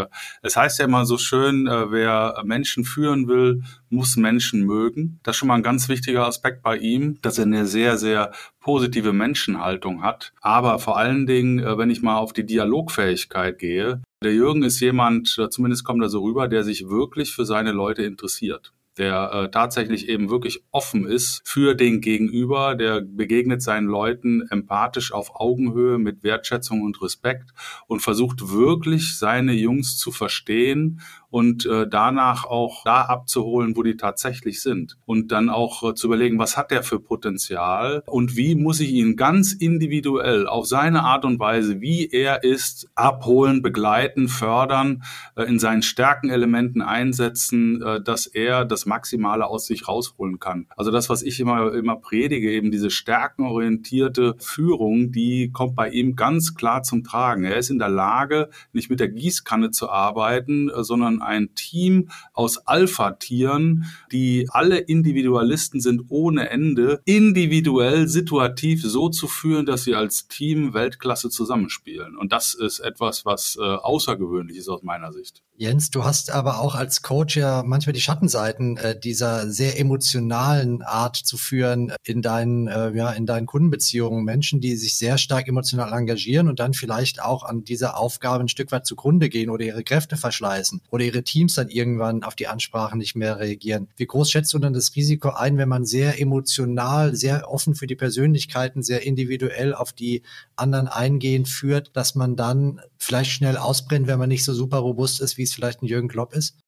[0.43, 5.21] Es heißt ja immer so schön, äh, wer Menschen führen will, muss Menschen mögen.
[5.23, 8.33] Das ist schon mal ein ganz wichtiger Aspekt bei ihm, dass er eine sehr, sehr
[8.61, 10.33] positive Menschenhaltung hat.
[10.41, 14.81] Aber vor allen Dingen, äh, wenn ich mal auf die Dialogfähigkeit gehe, der Jürgen ist
[14.81, 19.33] jemand, äh, zumindest kommt er so rüber, der sich wirklich für seine Leute interessiert der
[19.33, 25.37] äh, tatsächlich eben wirklich offen ist für den Gegenüber, der begegnet seinen Leuten empathisch auf
[25.37, 27.51] Augenhöhe mit Wertschätzung und Respekt
[27.87, 33.97] und versucht wirklich seine Jungs zu verstehen und äh, danach auch da abzuholen, wo die
[33.97, 34.97] tatsächlich sind.
[35.07, 38.91] Und dann auch äh, zu überlegen, was hat der für Potenzial und wie muss ich
[38.91, 45.03] ihn ganz individuell auf seine Art und Weise, wie er ist, abholen, begleiten, fördern,
[45.37, 50.67] äh, in seinen Stärkenelementen einsetzen, äh, dass er das Maximale aus sich rausholen kann.
[50.77, 56.17] Also das, was ich immer, immer predige, eben diese stärkenorientierte Führung, die kommt bei ihm
[56.17, 57.45] ganz klar zum Tragen.
[57.45, 60.83] Er ist in der Lage, nicht mit der Gießkanne zu arbeiten, äh,
[61.23, 69.67] ein Team aus Alpha-Tieren, die alle Individualisten sind ohne Ende, individuell, situativ so zu führen,
[69.67, 72.17] dass sie als Team Weltklasse zusammenspielen.
[72.17, 75.43] Und das ist etwas, was äh, außergewöhnlich ist aus meiner Sicht.
[75.61, 80.83] Jens, du hast aber auch als Coach ja manchmal die Schattenseiten äh, dieser sehr emotionalen
[80.83, 84.25] Art zu führen in deinen, äh, ja, in deinen Kundenbeziehungen.
[84.25, 88.49] Menschen, die sich sehr stark emotional engagieren und dann vielleicht auch an dieser Aufgabe ein
[88.49, 92.47] Stück weit zugrunde gehen oder ihre Kräfte verschleißen oder ihre Teams dann irgendwann auf die
[92.47, 93.89] Ansprachen nicht mehr reagieren.
[93.97, 97.87] Wie groß schätzt du denn das Risiko ein, wenn man sehr emotional, sehr offen für
[97.87, 100.23] die Persönlichkeiten, sehr individuell auf die
[100.57, 105.21] anderen eingehen führt, dass man dann vielleicht schnell ausbrennt, wenn man nicht so super robust
[105.21, 106.59] ist, wie es vielleicht ein Jürgen Klopp ist?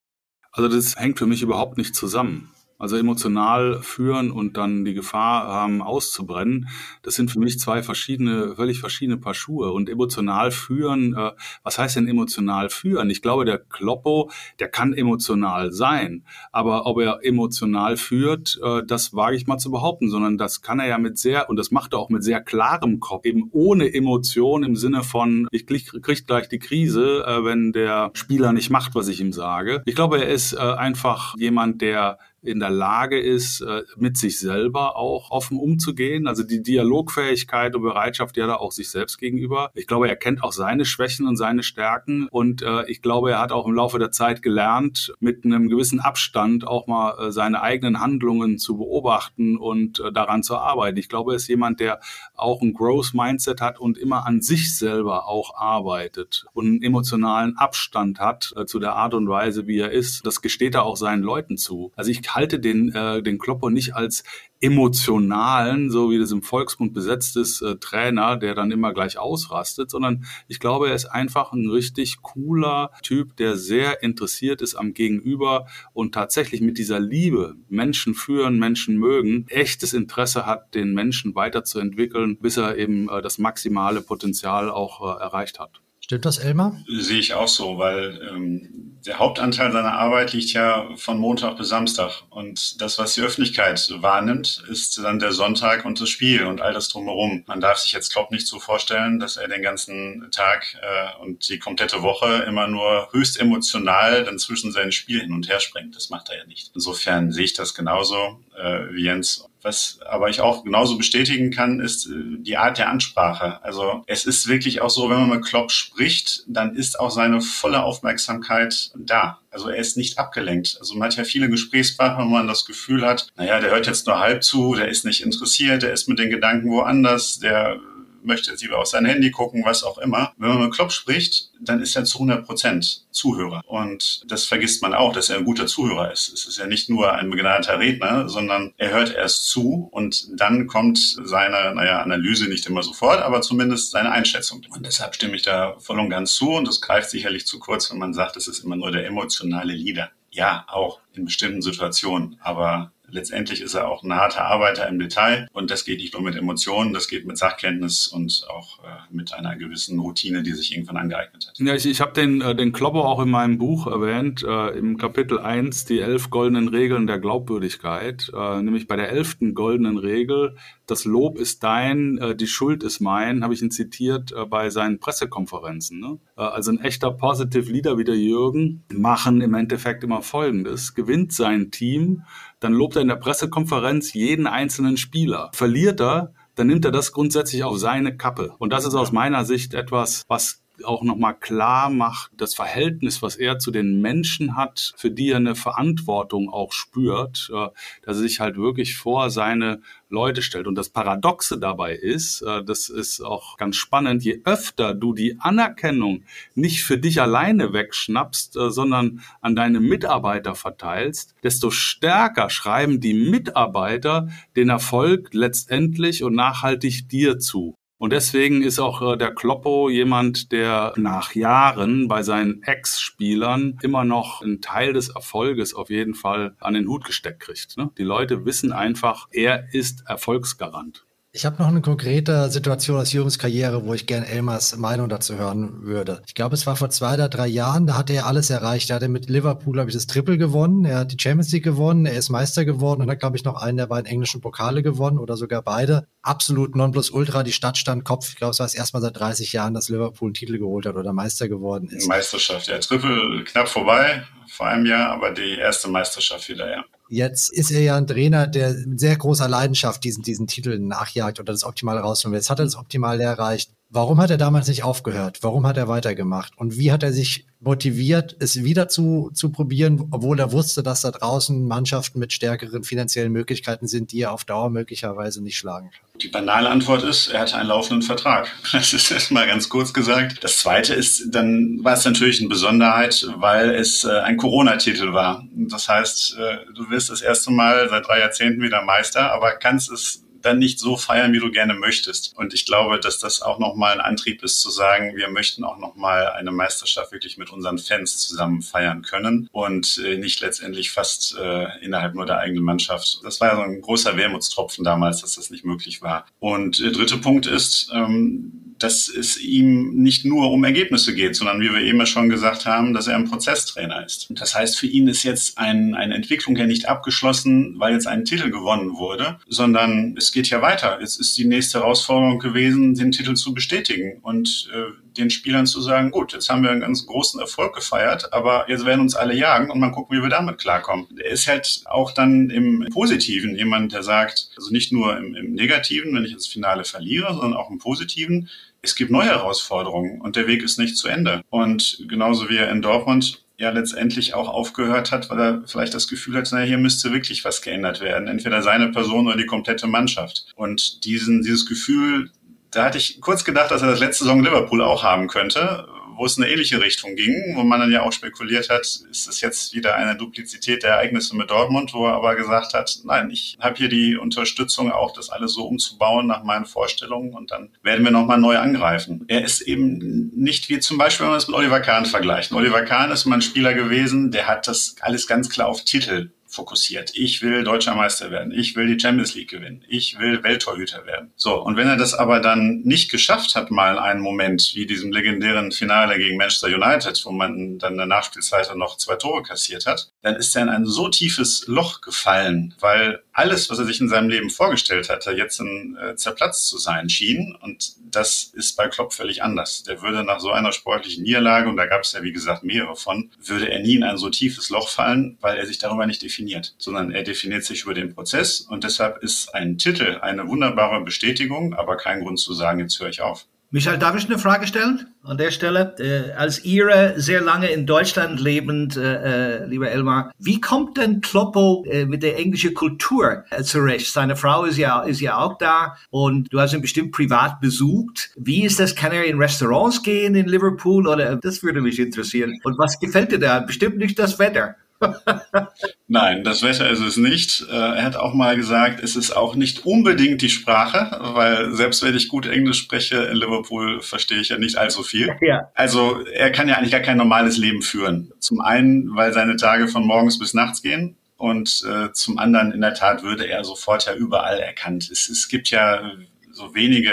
[0.53, 2.51] Also das hängt für mich überhaupt nicht zusammen.
[2.81, 6.69] Also emotional führen und dann die Gefahr haben, auszubrennen,
[7.03, 9.71] das sind für mich zwei verschiedene, völlig verschiedene Paar Schuhe.
[9.73, 13.11] Und emotional führen, äh, was heißt denn emotional führen?
[13.11, 16.25] Ich glaube, der Kloppo, der kann emotional sein.
[16.53, 20.81] Aber ob er emotional führt, äh, das wage ich mal zu behaupten, sondern das kann
[20.81, 23.93] er ja mit sehr, und das macht er auch mit sehr klarem Kopf, eben ohne
[23.93, 28.71] Emotion im Sinne von, ich krieg, krieg gleich die Krise, äh, wenn der Spieler nicht
[28.71, 29.83] macht, was ich ihm sage.
[29.85, 34.39] Ich glaube, er ist äh, einfach jemand, der in der Lage ist, äh, mit sich
[34.39, 36.27] selber auch offen umzugehen.
[36.27, 39.71] Also die Dialogfähigkeit und Bereitschaft, hat er auch sich selbst gegenüber.
[39.75, 42.29] Ich glaube, er kennt auch seine Schwächen und seine Stärken.
[42.31, 46.01] Und äh, ich glaube, er hat auch im Laufe der Zeit gelernt, mit einem gewissen
[46.01, 50.97] Abstand auch mal äh, seine eigenen Handlungen zu beobachten und daran zu arbeiten.
[50.97, 52.01] Ich glaube, er ist jemand, der
[52.35, 57.57] auch ein Growth Mindset hat und immer an sich selber auch arbeitet und einen emotionalen
[57.57, 60.25] Abstand hat zu der Art und Weise, wie er ist.
[60.25, 61.93] Das gesteht er auch seinen Leuten zu.
[61.97, 64.25] Also ich halte den, äh, den Klopper nicht als
[64.61, 69.91] emotionalen, so wie das im Volksmund besetzt ist, äh, Trainer, der dann immer gleich ausrastet,
[69.91, 74.93] sondern ich glaube, er ist einfach ein richtig cooler Typ, der sehr interessiert ist am
[74.93, 81.35] Gegenüber und tatsächlich mit dieser Liebe, Menschen führen, Menschen mögen, echtes Interesse hat, den Menschen
[81.35, 85.81] weiterzuentwickeln, bis er eben äh, das maximale Potenzial auch äh, erreicht hat.
[86.11, 86.77] Stimmt das, Elmar?
[86.89, 91.69] Sehe ich auch so, weil ähm, der Hauptanteil seiner Arbeit liegt ja von Montag bis
[91.69, 92.25] Samstag.
[92.31, 96.73] Und das, was die Öffentlichkeit wahrnimmt, ist dann der Sonntag und das Spiel und all
[96.73, 97.45] das drumherum.
[97.47, 101.49] Man darf sich jetzt, glaube nicht so vorstellen, dass er den ganzen Tag äh, und
[101.49, 105.95] die komplette Woche immer nur höchst emotional dann zwischen seinen Spielen hin und her springt.
[105.95, 106.73] Das macht er ja nicht.
[106.75, 111.81] Insofern sehe ich das genauso äh, wie Jens was aber ich auch genauso bestätigen kann,
[111.81, 113.63] ist äh, die Art der Ansprache.
[113.63, 117.41] Also es ist wirklich auch so, wenn man mit Klopp spricht, dann ist auch seine
[117.41, 119.39] volle Aufmerksamkeit da.
[119.51, 120.77] Also er ist nicht abgelenkt.
[120.81, 124.07] Also man hat ja viele Gesprächspartner, wo man das Gefühl hat, naja, der hört jetzt
[124.07, 127.81] nur halb zu, der ist nicht interessiert, der ist mit den Gedanken woanders, der
[128.23, 130.33] möchte jetzt lieber auf sein Handy gucken, was auch immer.
[130.37, 133.63] Wenn man mit Klopp spricht, dann ist er zu 100 Prozent Zuhörer.
[133.67, 136.33] Und das vergisst man auch, dass er ein guter Zuhörer ist.
[136.33, 140.67] Es ist ja nicht nur ein begnadeter Redner, sondern er hört erst zu und dann
[140.67, 144.63] kommt seine, naja, Analyse nicht immer sofort, aber zumindest seine Einschätzung.
[144.71, 147.91] Und deshalb stimme ich da voll und ganz zu und das greift sicherlich zu kurz,
[147.91, 150.11] wenn man sagt, es ist immer nur der emotionale Leader.
[150.33, 155.49] Ja, auch in bestimmten Situationen, aber letztendlich ist er auch ein harter Arbeiter im Detail
[155.53, 159.33] und das geht nicht nur mit Emotionen, das geht mit Sachkenntnis und auch äh, mit
[159.35, 161.59] einer gewissen Routine, die sich irgendwann angeeignet hat.
[161.59, 164.97] Ja, ich, ich habe den, äh, den Klopper auch in meinem Buch erwähnt, äh, im
[164.97, 170.57] Kapitel 1, die elf goldenen Regeln der Glaubwürdigkeit, äh, nämlich bei der elften goldenen Regel,
[170.91, 174.71] das Lob ist dein, äh, die Schuld ist mein, habe ich ihn zitiert äh, bei
[174.71, 176.01] seinen Pressekonferenzen.
[176.01, 176.19] Ne?
[176.37, 181.33] Äh, also ein echter Positive Leader wie der Jürgen machen im Endeffekt immer Folgendes, gewinnt
[181.33, 182.25] sein Team,
[182.59, 185.51] dann lobt er in der Pressekonferenz jeden einzelnen Spieler.
[185.55, 188.55] Verliert er, dann nimmt er das grundsätzlich auf seine Kappe.
[188.59, 193.37] Und das ist aus meiner Sicht etwas, was auch nochmal klar macht, das Verhältnis, was
[193.37, 197.73] er zu den Menschen hat, für die er eine Verantwortung auch spürt, dass
[198.07, 200.67] er sich halt wirklich vor seine Leute stellt.
[200.67, 205.39] Und das Paradoxe dabei ist, äh, das ist auch ganz spannend, je öfter du die
[205.39, 213.01] Anerkennung nicht für dich alleine wegschnappst, äh, sondern an deine Mitarbeiter verteilst, desto stärker schreiben
[213.01, 217.77] die Mitarbeiter den Erfolg letztendlich und nachhaltig dir zu.
[218.01, 224.05] Und deswegen ist auch äh, der Kloppo jemand, der nach Jahren bei seinen Ex-Spielern immer
[224.05, 227.77] noch einen Teil des Erfolges auf jeden Fall an den Hut gesteckt kriegt.
[227.77, 227.91] Ne?
[227.99, 231.05] Die Leute wissen einfach, er ist Erfolgsgarant.
[231.33, 235.39] Ich habe noch eine konkrete Situation aus Jürgens Karriere, wo ich gerne Elmars Meinung dazu
[235.39, 236.23] hören würde.
[236.27, 238.91] Ich glaube, es war vor zwei oder drei Jahren, da hat er alles erreicht.
[238.91, 240.85] Da hat er mit Liverpool, glaube ich, das Triple gewonnen.
[240.85, 243.63] Er hat die Champions League gewonnen, er ist Meister geworden und hat, glaube ich, noch
[243.63, 246.09] einen der beiden englischen Pokale gewonnen oder sogar beide.
[246.21, 248.31] Absolut Nonplusultra, die Stadt stand Kopf.
[248.31, 250.85] Ich glaube, es war das erste Mal seit 30 Jahren, dass Liverpool einen Titel geholt
[250.85, 252.09] hat oder Meister geworden ist.
[252.09, 252.79] Meisterschaft, ja.
[252.81, 256.85] Triple knapp vorbei vor einem Jahr, aber die erste Meisterschaft wieder, ja.
[257.13, 261.41] Jetzt ist er ja ein Trainer, der mit sehr großer Leidenschaft diesen, diesen Titel nachjagt
[261.41, 262.39] oder das Optimale rausholen will.
[262.39, 263.73] Jetzt hat er das Optimale erreicht.
[263.93, 265.39] Warum hat er damals nicht aufgehört?
[265.43, 266.53] Warum hat er weitergemacht?
[266.57, 271.01] Und wie hat er sich motiviert, es wieder zu, zu probieren, obwohl er wusste, dass
[271.01, 275.91] da draußen Mannschaften mit stärkeren finanziellen Möglichkeiten sind, die er auf Dauer möglicherweise nicht schlagen
[275.91, 276.21] kann?
[276.21, 278.49] Die banale Antwort ist, er hatte einen laufenden Vertrag.
[278.73, 280.45] Das ist erstmal ganz kurz gesagt.
[280.45, 285.45] Das zweite ist, dann war es natürlich eine Besonderheit, weil es äh, ein Corona-Titel war.
[285.53, 289.91] Das heißt, äh, du wirst das erste Mal seit drei Jahrzehnten wieder Meister, aber kannst
[289.91, 292.37] es dann nicht so feiern, wie du gerne möchtest.
[292.37, 295.79] Und ich glaube, dass das auch nochmal ein Antrieb ist zu sagen, wir möchten auch
[295.79, 301.37] nochmal eine Meisterschaft wirklich mit unseren Fans zusammen feiern können und äh, nicht letztendlich fast
[301.39, 303.21] äh, innerhalb nur der eigenen Mannschaft.
[303.25, 306.27] Das war ja so ein großer Wermutstropfen damals, dass das nicht möglich war.
[306.39, 311.61] Und der dritte Punkt ist, ähm, dass es ihm nicht nur um Ergebnisse geht, sondern
[311.61, 314.27] wie wir eben schon gesagt haben, dass er ein Prozesstrainer ist.
[314.31, 318.25] Das heißt, für ihn ist jetzt ein, eine Entwicklung ja nicht abgeschlossen, weil jetzt ein
[318.25, 320.99] Titel gewonnen wurde, sondern es geht ja weiter.
[321.03, 325.81] Es ist die nächste Herausforderung gewesen, den Titel zu bestätigen und äh, den Spielern zu
[325.81, 329.35] sagen, gut, jetzt haben wir einen ganz großen Erfolg gefeiert, aber jetzt werden uns alle
[329.35, 331.07] jagen und mal gucken, wie wir damit klarkommen.
[331.19, 335.53] Er ist halt auch dann im Positiven jemand, der sagt, also nicht nur im, im
[335.55, 338.49] Negativen, wenn ich das Finale verliere, sondern auch im Positiven,
[338.83, 341.43] es gibt neue Herausforderungen und der Weg ist nicht zu Ende.
[341.51, 346.09] Und genauso wie er in Dortmund ja letztendlich auch aufgehört hat, weil er vielleicht das
[346.09, 348.27] Gefühl hat, naja, hier müsste wirklich was geändert werden.
[348.27, 350.47] Entweder seine Person oder die komplette Mannschaft.
[350.57, 352.31] Und diesen, dieses Gefühl,
[352.71, 355.87] da hatte ich kurz gedacht, dass er das letzte Saison Liverpool auch haben könnte,
[356.21, 359.27] wo es in eine ähnliche Richtung ging, wo man dann ja auch spekuliert hat, ist
[359.27, 363.31] es jetzt wieder eine Duplizität der Ereignisse mit Dortmund, wo er aber gesagt hat, nein,
[363.31, 367.71] ich habe hier die Unterstützung auch, das alles so umzubauen nach meinen Vorstellungen und dann
[367.83, 369.25] werden wir nochmal neu angreifen.
[369.29, 372.53] Er ist eben nicht wie zum Beispiel, wenn man es mit Oliver Kahn vergleicht.
[372.53, 376.33] Oliver Kahn ist mal ein Spieler gewesen, der hat das alles ganz klar auf Titel
[376.51, 377.13] fokussiert.
[377.15, 378.53] Ich will deutscher Meister werden.
[378.53, 379.85] Ich will die Champions League gewinnen.
[379.89, 381.33] Ich will Welttorhüter werden.
[381.37, 381.63] So.
[381.63, 385.73] Und wenn er das aber dann nicht geschafft hat, mal einen Moment wie diesem legendären
[385.73, 390.11] Finale gegen Manchester United, wo man dann in der Nachspielzeit noch zwei Tore kassiert hat,
[390.23, 394.09] dann ist er in ein so tiefes Loch gefallen, weil alles, was er sich in
[394.09, 397.57] seinem Leben vorgestellt hatte, jetzt ein, äh, zerplatzt zu sein schien.
[397.63, 399.83] Und das ist bei Klopp völlig anders.
[399.85, 402.97] Der würde nach so einer sportlichen Niederlage, und da gab es ja wie gesagt mehrere
[402.97, 406.23] von, würde er nie in ein so tiefes Loch fallen, weil er sich darüber nicht
[406.23, 406.40] definiert,
[406.79, 408.61] sondern er definiert sich über den Prozess.
[408.61, 413.09] Und deshalb ist ein Titel eine wunderbare Bestätigung, aber kein Grund zu sagen, jetzt höre
[413.09, 413.47] ich auf.
[413.73, 415.95] Michael, darf ich eine Frage stellen an der Stelle?
[416.01, 421.21] Äh, als Ihre sehr lange in Deutschland lebend, äh, äh, lieber Elmar, wie kommt denn
[421.21, 424.13] Kloppo äh, mit der englischen Kultur äh, zurecht?
[424.13, 428.33] Seine Frau ist ja, ist ja auch da und du hast ihn bestimmt privat besucht.
[428.37, 428.97] Wie ist das?
[428.97, 432.59] Kann er in Restaurants gehen in Liverpool oder das würde mich interessieren.
[432.65, 433.61] Und was gefällt dir da?
[433.61, 434.75] Bestimmt nicht das Wetter.
[436.09, 437.65] Nein, das Wetter ist es nicht.
[437.71, 442.03] Äh, er hat auch mal gesagt, es ist auch nicht unbedingt die Sprache, weil selbst
[442.03, 445.35] wenn ich gut Englisch spreche, in Liverpool verstehe ich ja nicht allzu viel.
[445.43, 445.71] Ja.
[445.75, 448.31] Also er kann ja eigentlich gar kein normales Leben führen.
[448.39, 451.17] Zum einen, weil seine Tage von morgens bis nachts gehen.
[451.37, 455.11] Und äh, zum anderen, in der Tat, würde er sofort ja überall erkannt.
[455.11, 456.13] Es, es gibt ja
[456.53, 457.11] so wenige,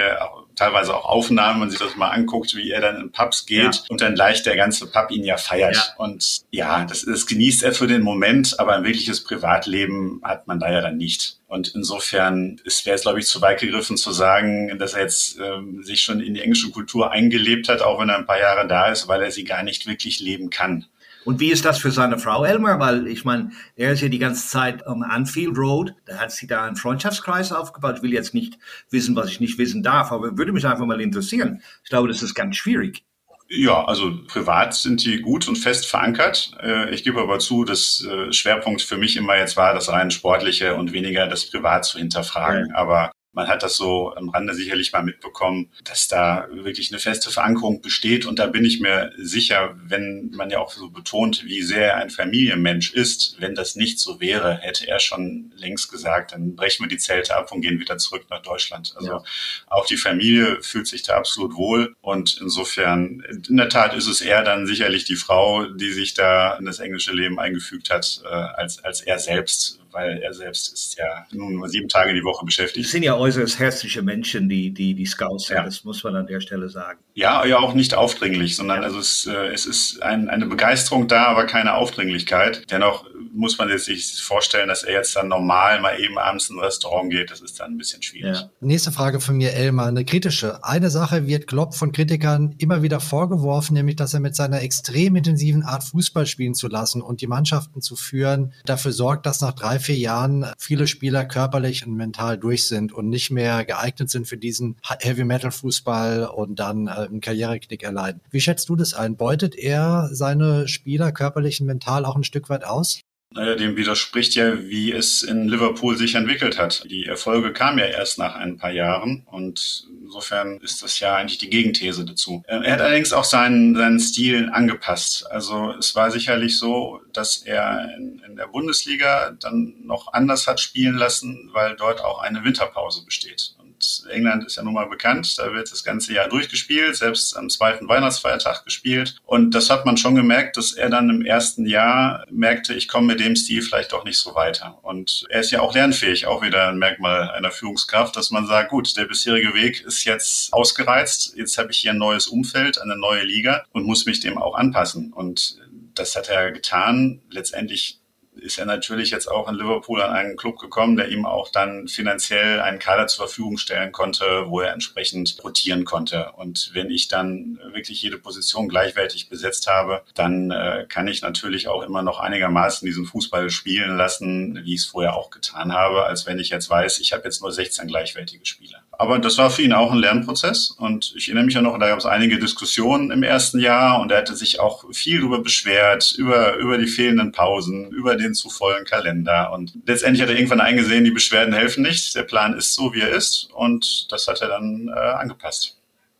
[0.57, 3.75] teilweise auch Aufnahmen, wenn man sich das mal anguckt, wie er dann in Pubs geht
[3.75, 3.81] ja.
[3.89, 5.75] und dann gleich der ganze Pub ihn ja feiert.
[5.75, 5.83] Ja.
[5.97, 10.59] Und ja, das, das genießt er für den Moment, aber ein wirkliches Privatleben hat man
[10.59, 11.39] da ja dann nicht.
[11.47, 15.81] Und insofern wäre es, glaube ich, zu weit gegriffen zu sagen, dass er jetzt ähm,
[15.83, 18.87] sich schon in die englische Kultur eingelebt hat, auch wenn er ein paar Jahre da
[18.87, 20.87] ist, weil er sie gar nicht wirklich leben kann.
[21.27, 22.79] Und wie ist das für seine Frau Elmar?
[22.79, 25.93] Weil ich meine, er ist ja die ganze Zeit am Anfield Road.
[26.05, 27.95] Da hat sie da einen Freundschaftskreis aufgebaut.
[27.97, 28.57] Ich will jetzt nicht
[28.91, 31.61] wissen, was ich nicht wissen darf, aber würde mich einfach mal interessieren.
[31.83, 33.03] Ich glaube, das ist ganz schwierig.
[33.49, 36.51] Ja, also privat sind die gut und fest verankert.
[36.61, 40.11] Äh, ich gebe aber zu, dass äh, Schwerpunkt für mich immer jetzt war, das rein
[40.11, 42.69] sportliche und weniger das Privat zu hinterfragen.
[42.69, 42.75] Ja.
[42.75, 47.29] Aber man hat das so am Rande sicherlich mal mitbekommen, dass da wirklich eine feste
[47.29, 48.25] Verankerung besteht.
[48.25, 51.97] Und da bin ich mir sicher, wenn man ja auch so betont, wie sehr er
[51.97, 56.83] ein Familienmensch ist, wenn das nicht so wäre, hätte er schon längst gesagt, dann brechen
[56.83, 58.95] wir die Zelte ab und gehen wieder zurück nach Deutschland.
[58.97, 59.23] Also ja.
[59.67, 61.95] auch die Familie fühlt sich da absolut wohl.
[62.01, 66.55] Und insofern, in der Tat ist es eher dann sicherlich die Frau, die sich da
[66.55, 70.95] in das englische Leben eingefügt hat, äh, als, als er selbst weil er selbst ist
[70.97, 72.85] ja nun nur sieben Tage die Woche beschäftigt.
[72.85, 75.63] Das sind ja äußerst herzliche Menschen, die, die, die Scouts sind, ja.
[75.63, 76.99] das muss man an der Stelle sagen.
[77.15, 78.83] Ja, ja auch nicht aufdringlich, sondern ja.
[78.83, 82.69] also es, äh, es ist ein, eine Begeisterung da, aber keine Aufdringlichkeit.
[82.69, 86.63] Dennoch muss man sich vorstellen, dass er jetzt dann normal mal eben abends in ein
[86.63, 87.31] Restaurant geht.
[87.31, 88.37] Das ist dann ein bisschen schwierig.
[88.37, 88.49] Ja.
[88.61, 90.63] Nächste Frage von mir, Elmar, eine kritische.
[90.63, 95.15] Eine Sache wird Klopp von Kritikern immer wieder vorgeworfen, nämlich, dass er mit seiner extrem
[95.15, 99.53] intensiven Art Fußball spielen zu lassen und die Mannschaften zu führen, dafür sorgt, dass nach
[99.53, 104.27] drei, vier Jahren viele Spieler körperlich und mental durch sind und nicht mehr geeignet sind
[104.27, 108.19] für diesen Heavy Metal Fußball und dann äh, einen Karriereknick erleiden.
[108.29, 109.15] Wie schätzt du das ein?
[109.15, 112.99] Beutet er seine Spieler körperlich und mental auch ein Stück weit aus?
[113.31, 116.83] Naja, dem widerspricht ja, wie es in Liverpool sich entwickelt hat.
[116.89, 121.37] Die Erfolge kamen ja erst nach ein paar Jahren und insofern ist das ja eigentlich
[121.37, 122.41] die Gegenthese dazu.
[122.47, 125.29] Er hat allerdings auch seinen, seinen Stil angepasst.
[125.29, 130.61] Also es war sicherlich so, dass er in, in der Bundesliga dann noch anders hat
[130.61, 133.56] spielen lassen, weil dort auch eine Winterpause besteht.
[134.09, 137.87] England ist ja nun mal bekannt, da wird das ganze Jahr durchgespielt, selbst am zweiten
[137.87, 139.15] Weihnachtsfeiertag gespielt.
[139.25, 143.07] Und das hat man schon gemerkt, dass er dann im ersten Jahr merkte, ich komme
[143.07, 144.79] mit dem Stil vielleicht doch nicht so weiter.
[144.81, 148.69] Und er ist ja auch lernfähig, auch wieder ein Merkmal einer Führungskraft, dass man sagt,
[148.69, 152.97] gut, der bisherige Weg ist jetzt ausgereizt, jetzt habe ich hier ein neues Umfeld, eine
[152.97, 155.13] neue Liga und muss mich dem auch anpassen.
[155.13, 155.59] Und
[155.95, 157.21] das hat er getan.
[157.29, 157.99] Letztendlich
[158.39, 161.87] ist er natürlich jetzt auch in Liverpool an einen Club gekommen, der ihm auch dann
[161.87, 166.31] finanziell einen Kader zur Verfügung stellen konnte, wo er entsprechend rotieren konnte.
[166.33, 171.67] Und wenn ich dann wirklich jede Position gleichwertig besetzt habe, dann äh, kann ich natürlich
[171.67, 176.05] auch immer noch einigermaßen diesen Fußball spielen lassen, wie ich es vorher auch getan habe,
[176.05, 178.83] als wenn ich jetzt weiß, ich habe jetzt nur 16 gleichwertige Spieler.
[178.99, 181.87] Aber das war für ihn auch ein Lernprozess und ich erinnere mich ja noch, da
[181.87, 186.15] gab es einige Diskussionen im ersten Jahr und er hatte sich auch viel darüber beschwert,
[186.17, 190.61] über, über die fehlenden Pausen, über den zu vollen Kalender und letztendlich hat er irgendwann
[190.61, 194.41] eingesehen, die Beschwerden helfen nicht, der Plan ist so, wie er ist und das hat
[194.41, 195.77] er dann äh, angepasst.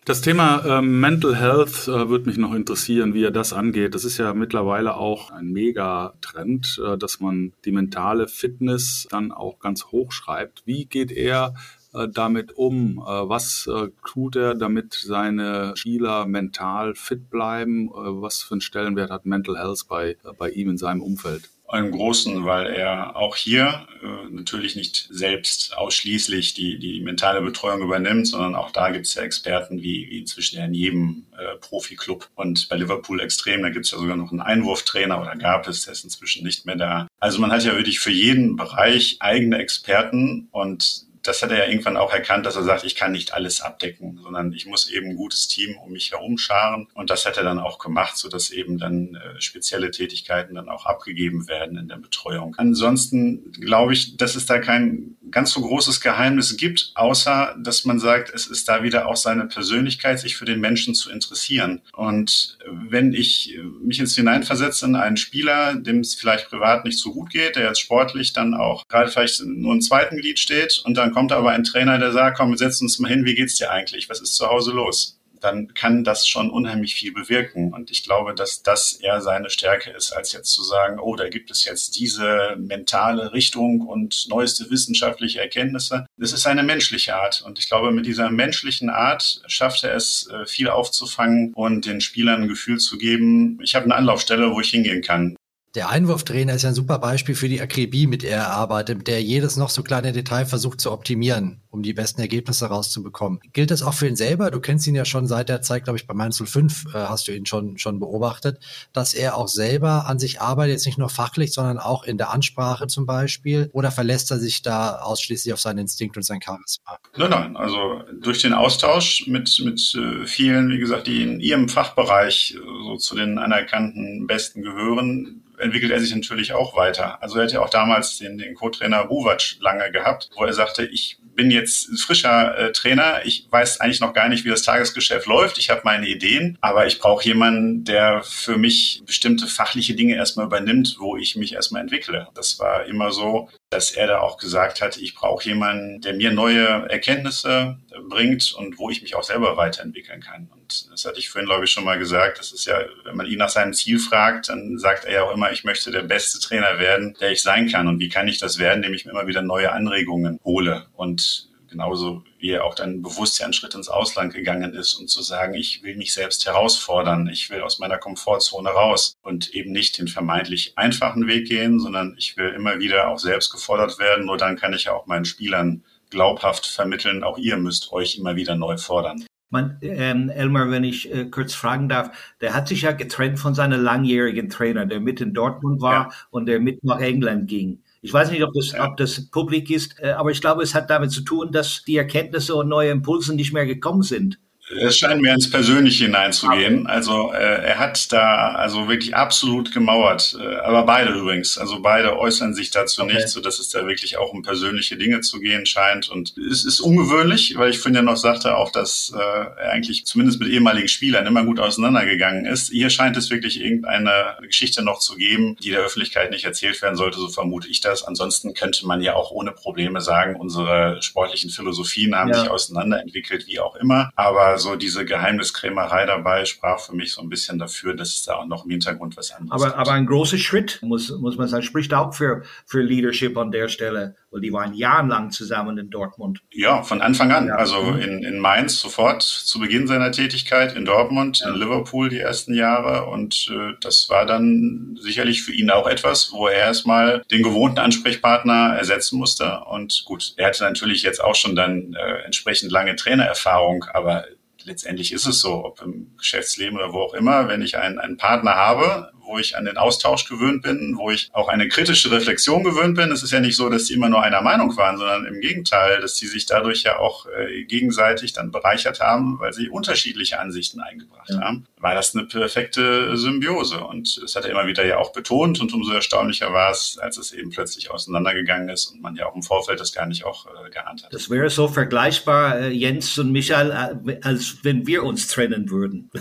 [0.07, 3.93] Das Thema äh, Mental Health äh, würde mich noch interessieren, wie er das angeht.
[3.93, 9.59] Das ist ja mittlerweile auch ein Megatrend, äh, dass man die mentale Fitness dann auch
[9.59, 10.61] ganz hoch schreibt.
[10.65, 11.55] Wie geht er
[11.93, 12.99] äh, damit um?
[12.99, 17.89] Äh, was äh, tut er, damit seine Spieler mental fit bleiben?
[17.89, 21.49] was für einen Stellenwert hat Mental Health bei, bei ihm in seinem Umfeld?
[21.69, 23.85] einen großen, weil er auch hier
[24.31, 29.23] natürlich nicht selbst ausschließlich die, die mentale Betreuung übernimmt, sondern auch da gibt es ja
[29.23, 31.25] Experten wie, wie inzwischen in jedem
[31.59, 35.67] Profiklub und bei Liverpool extrem, da gibt es ja sogar noch einen Einwurftrainer oder gab
[35.67, 37.07] es, der ist inzwischen nicht mehr da.
[37.19, 41.65] Also man hat ja wirklich für jeden Bereich eigene Experten und das hat er ja
[41.65, 45.09] irgendwann auch erkannt, dass er sagt, ich kann nicht alles abdecken, sondern ich muss eben
[45.09, 46.87] ein gutes Team um mich herum scharen.
[46.93, 50.85] Und das hat er dann auch gemacht, sodass eben dann äh, spezielle Tätigkeiten dann auch
[50.85, 52.55] abgegeben werden in der Betreuung.
[52.57, 57.99] Ansonsten glaube ich, dass es da kein ganz so großes Geheimnis gibt, außer dass man
[57.99, 61.81] sagt, es ist da wieder auch seine Persönlichkeit, sich für den Menschen zu interessieren.
[61.93, 67.13] Und wenn ich mich jetzt hineinversetze in einen Spieler, dem es vielleicht privat nicht so
[67.13, 70.95] gut geht, der jetzt sportlich dann auch gerade vielleicht nur im zweiten Glied steht und
[70.95, 73.71] dann kommt aber ein Trainer, der sagt, komm, setzen uns mal hin, wie geht's dir
[73.71, 74.07] eigentlich?
[74.07, 75.19] Was ist zu Hause los?
[75.41, 77.73] Dann kann das schon unheimlich viel bewirken.
[77.73, 81.27] Und ich glaube, dass das eher seine Stärke ist, als jetzt zu sagen, oh, da
[81.27, 86.05] gibt es jetzt diese mentale Richtung und neueste wissenschaftliche Erkenntnisse.
[86.17, 87.41] Das ist eine menschliche Art.
[87.41, 91.99] Und ich glaube, mit dieser menschlichen Art schafft er es, äh, viel aufzufangen und den
[91.99, 95.35] Spielern ein Gefühl zu geben, ich habe eine Anlaufstelle, wo ich hingehen kann.
[95.77, 99.07] Der Einwurftrainer ist ja ein super Beispiel für die Akribie, mit der er arbeitet, mit
[99.07, 103.39] der jedes noch so kleine Detail versucht zu optimieren, um die besten Ergebnisse rauszubekommen.
[103.53, 104.49] Gilt das auch für ihn selber?
[104.49, 107.27] Du kennst ihn ja schon seit der Zeit, glaube ich, bei Mainz 05 äh, hast
[107.27, 108.57] du ihn schon, schon beobachtet,
[108.91, 112.31] dass er auch selber an sich arbeitet, jetzt nicht nur fachlich, sondern auch in der
[112.31, 113.69] Ansprache zum Beispiel.
[113.71, 116.97] Oder verlässt er sich da ausschließlich auf seinen Instinkt und sein Charisma?
[117.15, 117.55] Nein, nein.
[117.55, 122.65] Also durch den Austausch mit, mit äh, vielen, wie gesagt, die in ihrem Fachbereich äh,
[122.83, 127.21] so zu den anerkannten Besten gehören, entwickelt er sich natürlich auch weiter.
[127.21, 130.85] Also er hat ja auch damals den, den Co-Trainer Buvac lange gehabt, wo er sagte,
[130.85, 133.21] ich bin jetzt frischer äh, Trainer.
[133.23, 135.57] Ich weiß eigentlich noch gar nicht, wie das Tagesgeschäft läuft.
[135.59, 140.47] Ich habe meine Ideen, aber ich brauche jemanden, der für mich bestimmte fachliche Dinge erstmal
[140.47, 142.27] übernimmt, wo ich mich erstmal entwickle.
[142.33, 146.31] Das war immer so, dass er da auch gesagt hat, ich brauche jemanden, der mir
[146.31, 147.77] neue Erkenntnisse
[148.09, 150.49] bringt und wo ich mich auch selber weiterentwickeln kann.
[150.53, 152.39] Und das hatte ich vorhin, glaube ich, schon mal gesagt.
[152.39, 155.33] Das ist ja, wenn man ihn nach seinem Ziel fragt, dann sagt er ja auch
[155.33, 157.87] immer, ich möchte der beste Trainer werden, der ich sein kann.
[157.87, 161.47] Und wie kann ich das werden, indem ich mir immer wieder neue Anregungen hole und
[161.69, 165.21] genauso wie er auch dann bewusst ja einen Schritt ins Ausland gegangen ist, um zu
[165.21, 169.97] sagen, ich will mich selbst herausfordern, ich will aus meiner Komfortzone raus und eben nicht
[169.97, 174.25] den vermeintlich einfachen Weg gehen, sondern ich will immer wieder auch selbst gefordert werden.
[174.25, 178.35] Nur dann kann ich ja auch meinen Spielern glaubhaft vermitteln, auch ihr müsst euch immer
[178.35, 179.25] wieder neu fordern.
[179.49, 183.55] Man, ähm, Elmar, wenn ich äh, kurz fragen darf, der hat sich ja getrennt von
[183.55, 186.09] seinem langjährigen Trainer, der mit in Dortmund war ja.
[186.31, 187.81] und der mit nach England ging.
[188.01, 188.85] Ich weiß nicht, ob das, ja.
[188.85, 191.95] ob das publik ist, äh, aber ich glaube, es hat damit zu tun, dass die
[191.95, 194.37] Erkenntnisse und neue Impulse nicht mehr gekommen sind.
[194.69, 196.87] Es scheint mir ins Persönliche hineinzugehen.
[196.87, 200.37] Also äh, er hat da also wirklich absolut gemauert.
[200.39, 201.57] Äh, aber beide übrigens.
[201.57, 203.15] Also beide äußern sich dazu okay.
[203.15, 206.09] nicht, so dass es da wirklich auch um persönliche Dinge zu gehen scheint.
[206.09, 210.05] Und es ist ungewöhnlich, weil ich finde ja noch sagte auch, dass äh, er eigentlich
[210.05, 212.69] zumindest mit ehemaligen Spielern immer gut auseinandergegangen ist.
[212.69, 216.97] Hier scheint es wirklich irgendeine Geschichte noch zu geben, die der Öffentlichkeit nicht erzählt werden
[216.97, 218.03] sollte, so vermute ich das.
[218.03, 222.41] Ansonsten könnte man ja auch ohne Probleme sagen, unsere sportlichen Philosophien haben ja.
[222.41, 224.11] sich auseinanderentwickelt, wie auch immer.
[224.15, 228.35] Aber so diese Geheimniskrämerei dabei sprach für mich so ein bisschen dafür, dass es da
[228.35, 229.79] auch noch im Hintergrund was anderes aber, gibt.
[229.79, 233.67] Aber ein großer Schritt, muss, muss man sagen, spricht auch für, für Leadership an der
[233.67, 236.41] Stelle, weil die waren jahrelang zusammen in Dortmund.
[236.51, 237.47] Ja, von Anfang an.
[237.47, 237.55] Ja.
[237.55, 237.99] Also mhm.
[237.99, 241.49] in, in Mainz sofort zu Beginn seiner Tätigkeit, in Dortmund, ja.
[241.49, 243.05] in Liverpool die ersten Jahre.
[243.09, 247.79] Und äh, das war dann sicherlich für ihn auch etwas, wo er erstmal den gewohnten
[247.79, 249.61] Ansprechpartner ersetzen musste.
[249.69, 254.25] Und gut, er hatte natürlich jetzt auch schon dann äh, entsprechend lange Trainererfahrung, aber
[254.67, 258.17] letztendlich ist es so, ob im Geschäftsleben oder wo auch immer, wenn ich einen, einen
[258.17, 262.63] Partner habe, wo ich an den Austausch gewöhnt bin, wo ich auch eine kritische Reflexion
[262.63, 263.11] gewöhnt bin.
[263.11, 266.01] Es ist ja nicht so, dass die immer nur einer Meinung waren, sondern im Gegenteil,
[266.01, 270.79] dass die sich dadurch ja auch äh, gegenseitig dann bereichert haben, weil sie unterschiedliche Ansichten
[270.79, 271.41] eingebracht ja.
[271.41, 271.67] haben.
[271.79, 275.73] War das eine perfekte Symbiose und das hat er immer wieder ja auch betont und
[275.73, 279.43] umso erstaunlicher war es, als es eben plötzlich auseinandergegangen ist und man ja auch im
[279.43, 281.13] Vorfeld das gar nicht auch äh, geahnt hat.
[281.13, 286.09] Das wäre so vergleichbar, äh, Jens und Michael, äh, als wenn wir uns trennen würden.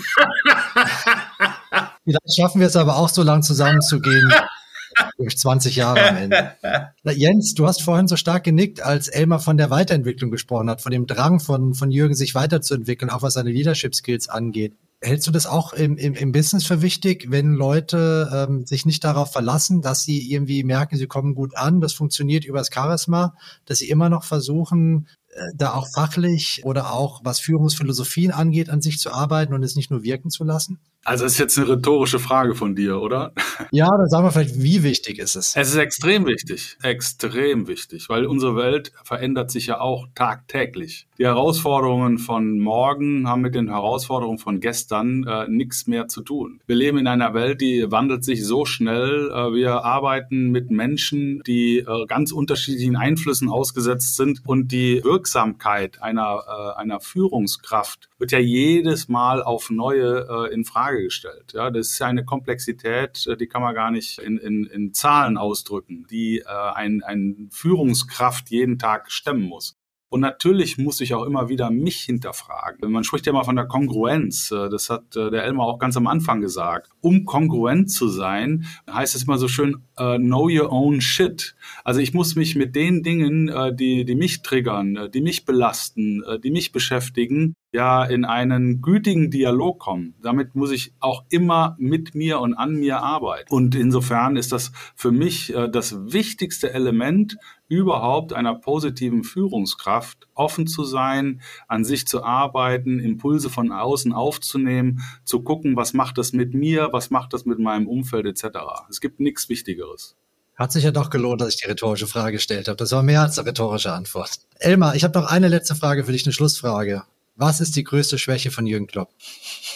[2.07, 4.33] Vielleicht schaffen wir es aber auch so lang zusammenzugehen.
[5.19, 6.53] durch 20 Jahre am Ende.
[7.05, 10.93] Jens, du hast vorhin so stark genickt, als Elmar von der Weiterentwicklung gesprochen hat, von
[10.93, 14.75] dem Drang von, von Jürgen, sich weiterzuentwickeln, auch was seine Leadership Skills angeht.
[15.03, 19.05] Hältst du das auch im, im, im Business für wichtig, wenn Leute ähm, sich nicht
[19.05, 23.35] darauf verlassen, dass sie irgendwie merken, sie kommen gut an, das funktioniert übers Charisma,
[23.67, 28.81] dass sie immer noch versuchen, äh, da auch fachlich oder auch was Führungsphilosophien angeht, an
[28.81, 30.81] sich zu arbeiten und es nicht nur wirken zu lassen?
[31.07, 33.33] Also ist jetzt eine rhetorische Frage von dir, oder?
[33.71, 35.55] Ja, dann sagen wir vielleicht, wie wichtig ist es?
[35.55, 41.07] Es ist extrem wichtig, extrem wichtig, weil unsere Welt verändert sich ja auch tagtäglich.
[41.19, 46.61] Die Herausforderungen von morgen haben mit den Herausforderungen von gestern äh, nichts mehr zu tun.
[46.67, 49.31] Wir leben in einer Welt, die wandelt sich so schnell.
[49.31, 56.03] Äh, wir arbeiten mit Menschen, die äh, ganz unterschiedlichen Einflüssen ausgesetzt sind und die Wirksamkeit
[56.03, 61.53] einer, äh, einer Führungskraft wird ja jedes Mal auf neue äh, in Frage gestellt.
[61.55, 65.37] Ja, das ist eine Komplexität, äh, die kann man gar nicht in, in, in Zahlen
[65.37, 69.77] ausdrücken, die äh, ein, ein Führungskraft jeden Tag stemmen muss.
[70.09, 72.91] Und natürlich muss ich auch immer wieder mich hinterfragen.
[72.93, 74.53] Man spricht ja immer von der Kongruenz.
[74.53, 76.91] Äh, das hat äh, der Elmar auch ganz am Anfang gesagt.
[77.01, 81.57] Um kongruent zu sein, heißt es immer so schön, uh, know your own shit.
[81.85, 86.51] Also ich muss mich mit den Dingen, die, die mich triggern, die mich belasten, die
[86.51, 90.15] mich beschäftigen, ja in einen gütigen Dialog kommen.
[90.23, 93.53] Damit muss ich auch immer mit mir und an mir arbeiten.
[93.53, 97.37] Und insofern ist das für mich äh, das wichtigste Element
[97.69, 105.03] überhaupt einer positiven Führungskraft, offen zu sein, an sich zu arbeiten, Impulse von außen aufzunehmen,
[105.25, 108.59] zu gucken, was macht das mit mir, was macht das mit meinem Umfeld etc.
[108.89, 110.17] Es gibt nichts Wichtigeres.
[110.55, 112.77] Hat sich ja doch gelohnt, dass ich die rhetorische Frage gestellt habe.
[112.77, 114.39] Das war mehr als eine rhetorische Antwort.
[114.59, 117.03] Elmar, ich habe noch eine letzte Frage für dich, eine Schlussfrage.
[117.37, 119.15] Was ist die größte Schwäche von Jürgen Klopp?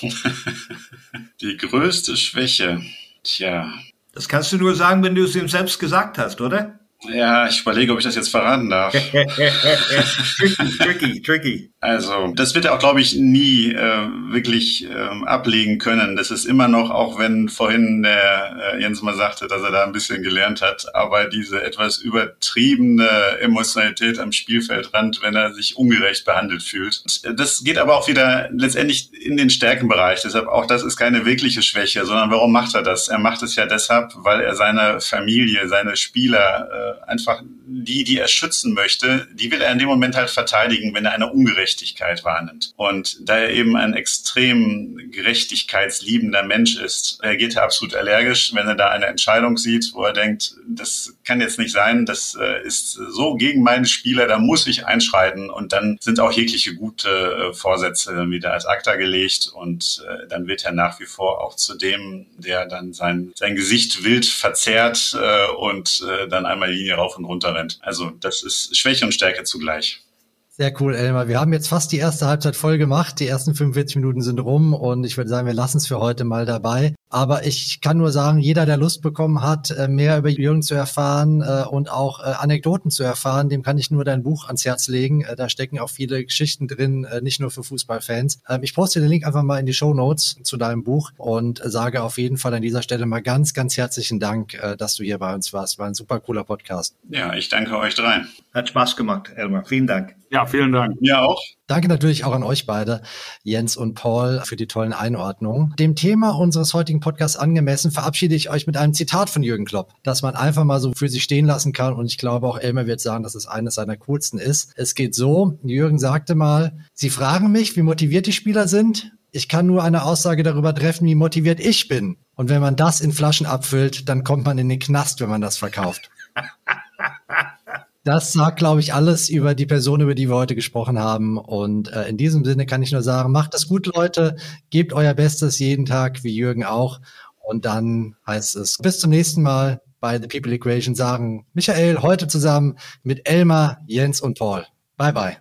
[1.41, 2.83] die größte Schwäche.
[3.23, 3.73] Tja.
[4.13, 6.80] Das kannst du nur sagen, wenn du es ihm selbst gesagt hast, oder?
[7.09, 8.93] Ja, ich überlege, ob ich das jetzt verraten darf.
[8.93, 11.67] tricky, tricky, tricky.
[11.83, 16.15] Also, das wird er auch, glaube ich, nie äh, wirklich ähm, ablegen können.
[16.15, 19.85] Das ist immer noch, auch wenn vorhin der äh, Jens mal sagte, dass er da
[19.85, 23.09] ein bisschen gelernt hat, aber diese etwas übertriebene
[23.41, 27.03] Emotionalität am Spielfeldrand, wenn er sich ungerecht behandelt fühlt.
[27.35, 30.21] Das geht aber auch wieder letztendlich in den Stärkenbereich.
[30.21, 33.09] Deshalb auch das ist keine wirkliche Schwäche, sondern warum macht er das?
[33.09, 38.19] Er macht es ja deshalb, weil er seine Familie, seine Spieler äh, einfach die, die
[38.19, 42.25] er schützen möchte, die will er in dem Moment halt verteidigen, wenn er eine Ungerechtigkeit
[42.25, 42.73] wahrnimmt.
[42.77, 48.75] Und da er eben ein extrem gerechtigkeitsliebender Mensch ist, reagiert er absolut allergisch, wenn er
[48.75, 52.93] da eine Entscheidung sieht, wo er denkt, das kann jetzt nicht sein, das äh, ist
[52.93, 55.51] so gegen meine Spieler, da muss ich einschreiten.
[55.51, 60.47] Und dann sind auch jegliche gute äh, Vorsätze wieder als Akta gelegt und äh, dann
[60.47, 65.17] wird er nach wie vor auch zu dem, der dann sein, sein Gesicht wild verzerrt
[65.59, 67.79] und dann einmal Linie rauf und runter rennt.
[67.83, 70.03] Also das ist Schwäche und Stärke zugleich.
[70.49, 71.29] Sehr cool, Elmar.
[71.29, 73.19] Wir haben jetzt fast die erste Halbzeit voll gemacht.
[73.21, 76.25] Die ersten 45 Minuten sind rum und ich würde sagen, wir lassen es für heute
[76.25, 76.95] mal dabei.
[77.11, 80.77] Aber ich kann nur sagen, jeder, der Lust bekommen hat, äh, mehr über Jürgen zu
[80.77, 84.65] erfahren äh, und auch äh, Anekdoten zu erfahren, dem kann ich nur dein Buch ans
[84.65, 85.27] Herz legen.
[85.37, 88.43] Da stecken auch viele Geschichten drin, nicht nur für Fußballfans.
[88.49, 91.61] Ähm, ich poste den Link einfach mal in die Show Notes zu deinem Buch und
[91.65, 95.19] sage auf jeden Fall an dieser Stelle mal ganz, ganz herzlichen Dank, dass du hier
[95.19, 95.79] bei uns warst.
[95.79, 96.95] War ein super cooler Podcast.
[97.09, 98.29] Ja, ich danke euch dreien.
[98.55, 99.65] Hat Spaß gemacht, Elmar.
[99.65, 100.15] Vielen Dank.
[100.31, 101.01] Ja, vielen Dank.
[101.01, 101.43] Mir auch.
[101.71, 103.01] Danke natürlich auch an euch beide,
[103.45, 105.73] Jens und Paul, für die tollen Einordnungen.
[105.79, 109.93] Dem Thema unseres heutigen Podcasts angemessen verabschiede ich euch mit einem Zitat von Jürgen Klopp,
[110.03, 111.93] das man einfach mal so für sich stehen lassen kann.
[111.93, 114.73] Und ich glaube, auch Elmer wird sagen, dass es eines seiner coolsten ist.
[114.75, 119.13] Es geht so, Jürgen sagte mal, Sie fragen mich, wie motiviert die Spieler sind.
[119.31, 122.17] Ich kann nur eine Aussage darüber treffen, wie motiviert ich bin.
[122.35, 125.41] Und wenn man das in Flaschen abfüllt, dann kommt man in den Knast, wenn man
[125.41, 126.11] das verkauft.
[128.05, 131.37] Das sagt, glaube ich, alles über die Person, über die wir heute gesprochen haben.
[131.37, 134.37] Und äh, in diesem Sinne kann ich nur sagen, macht es gut, Leute.
[134.71, 137.01] Gebt euer Bestes jeden Tag, wie Jürgen auch.
[137.43, 142.27] Und dann heißt es bis zum nächsten Mal bei The People Equation sagen Michael heute
[142.27, 144.65] zusammen mit Elmar, Jens und Paul.
[144.97, 145.37] Bye bye.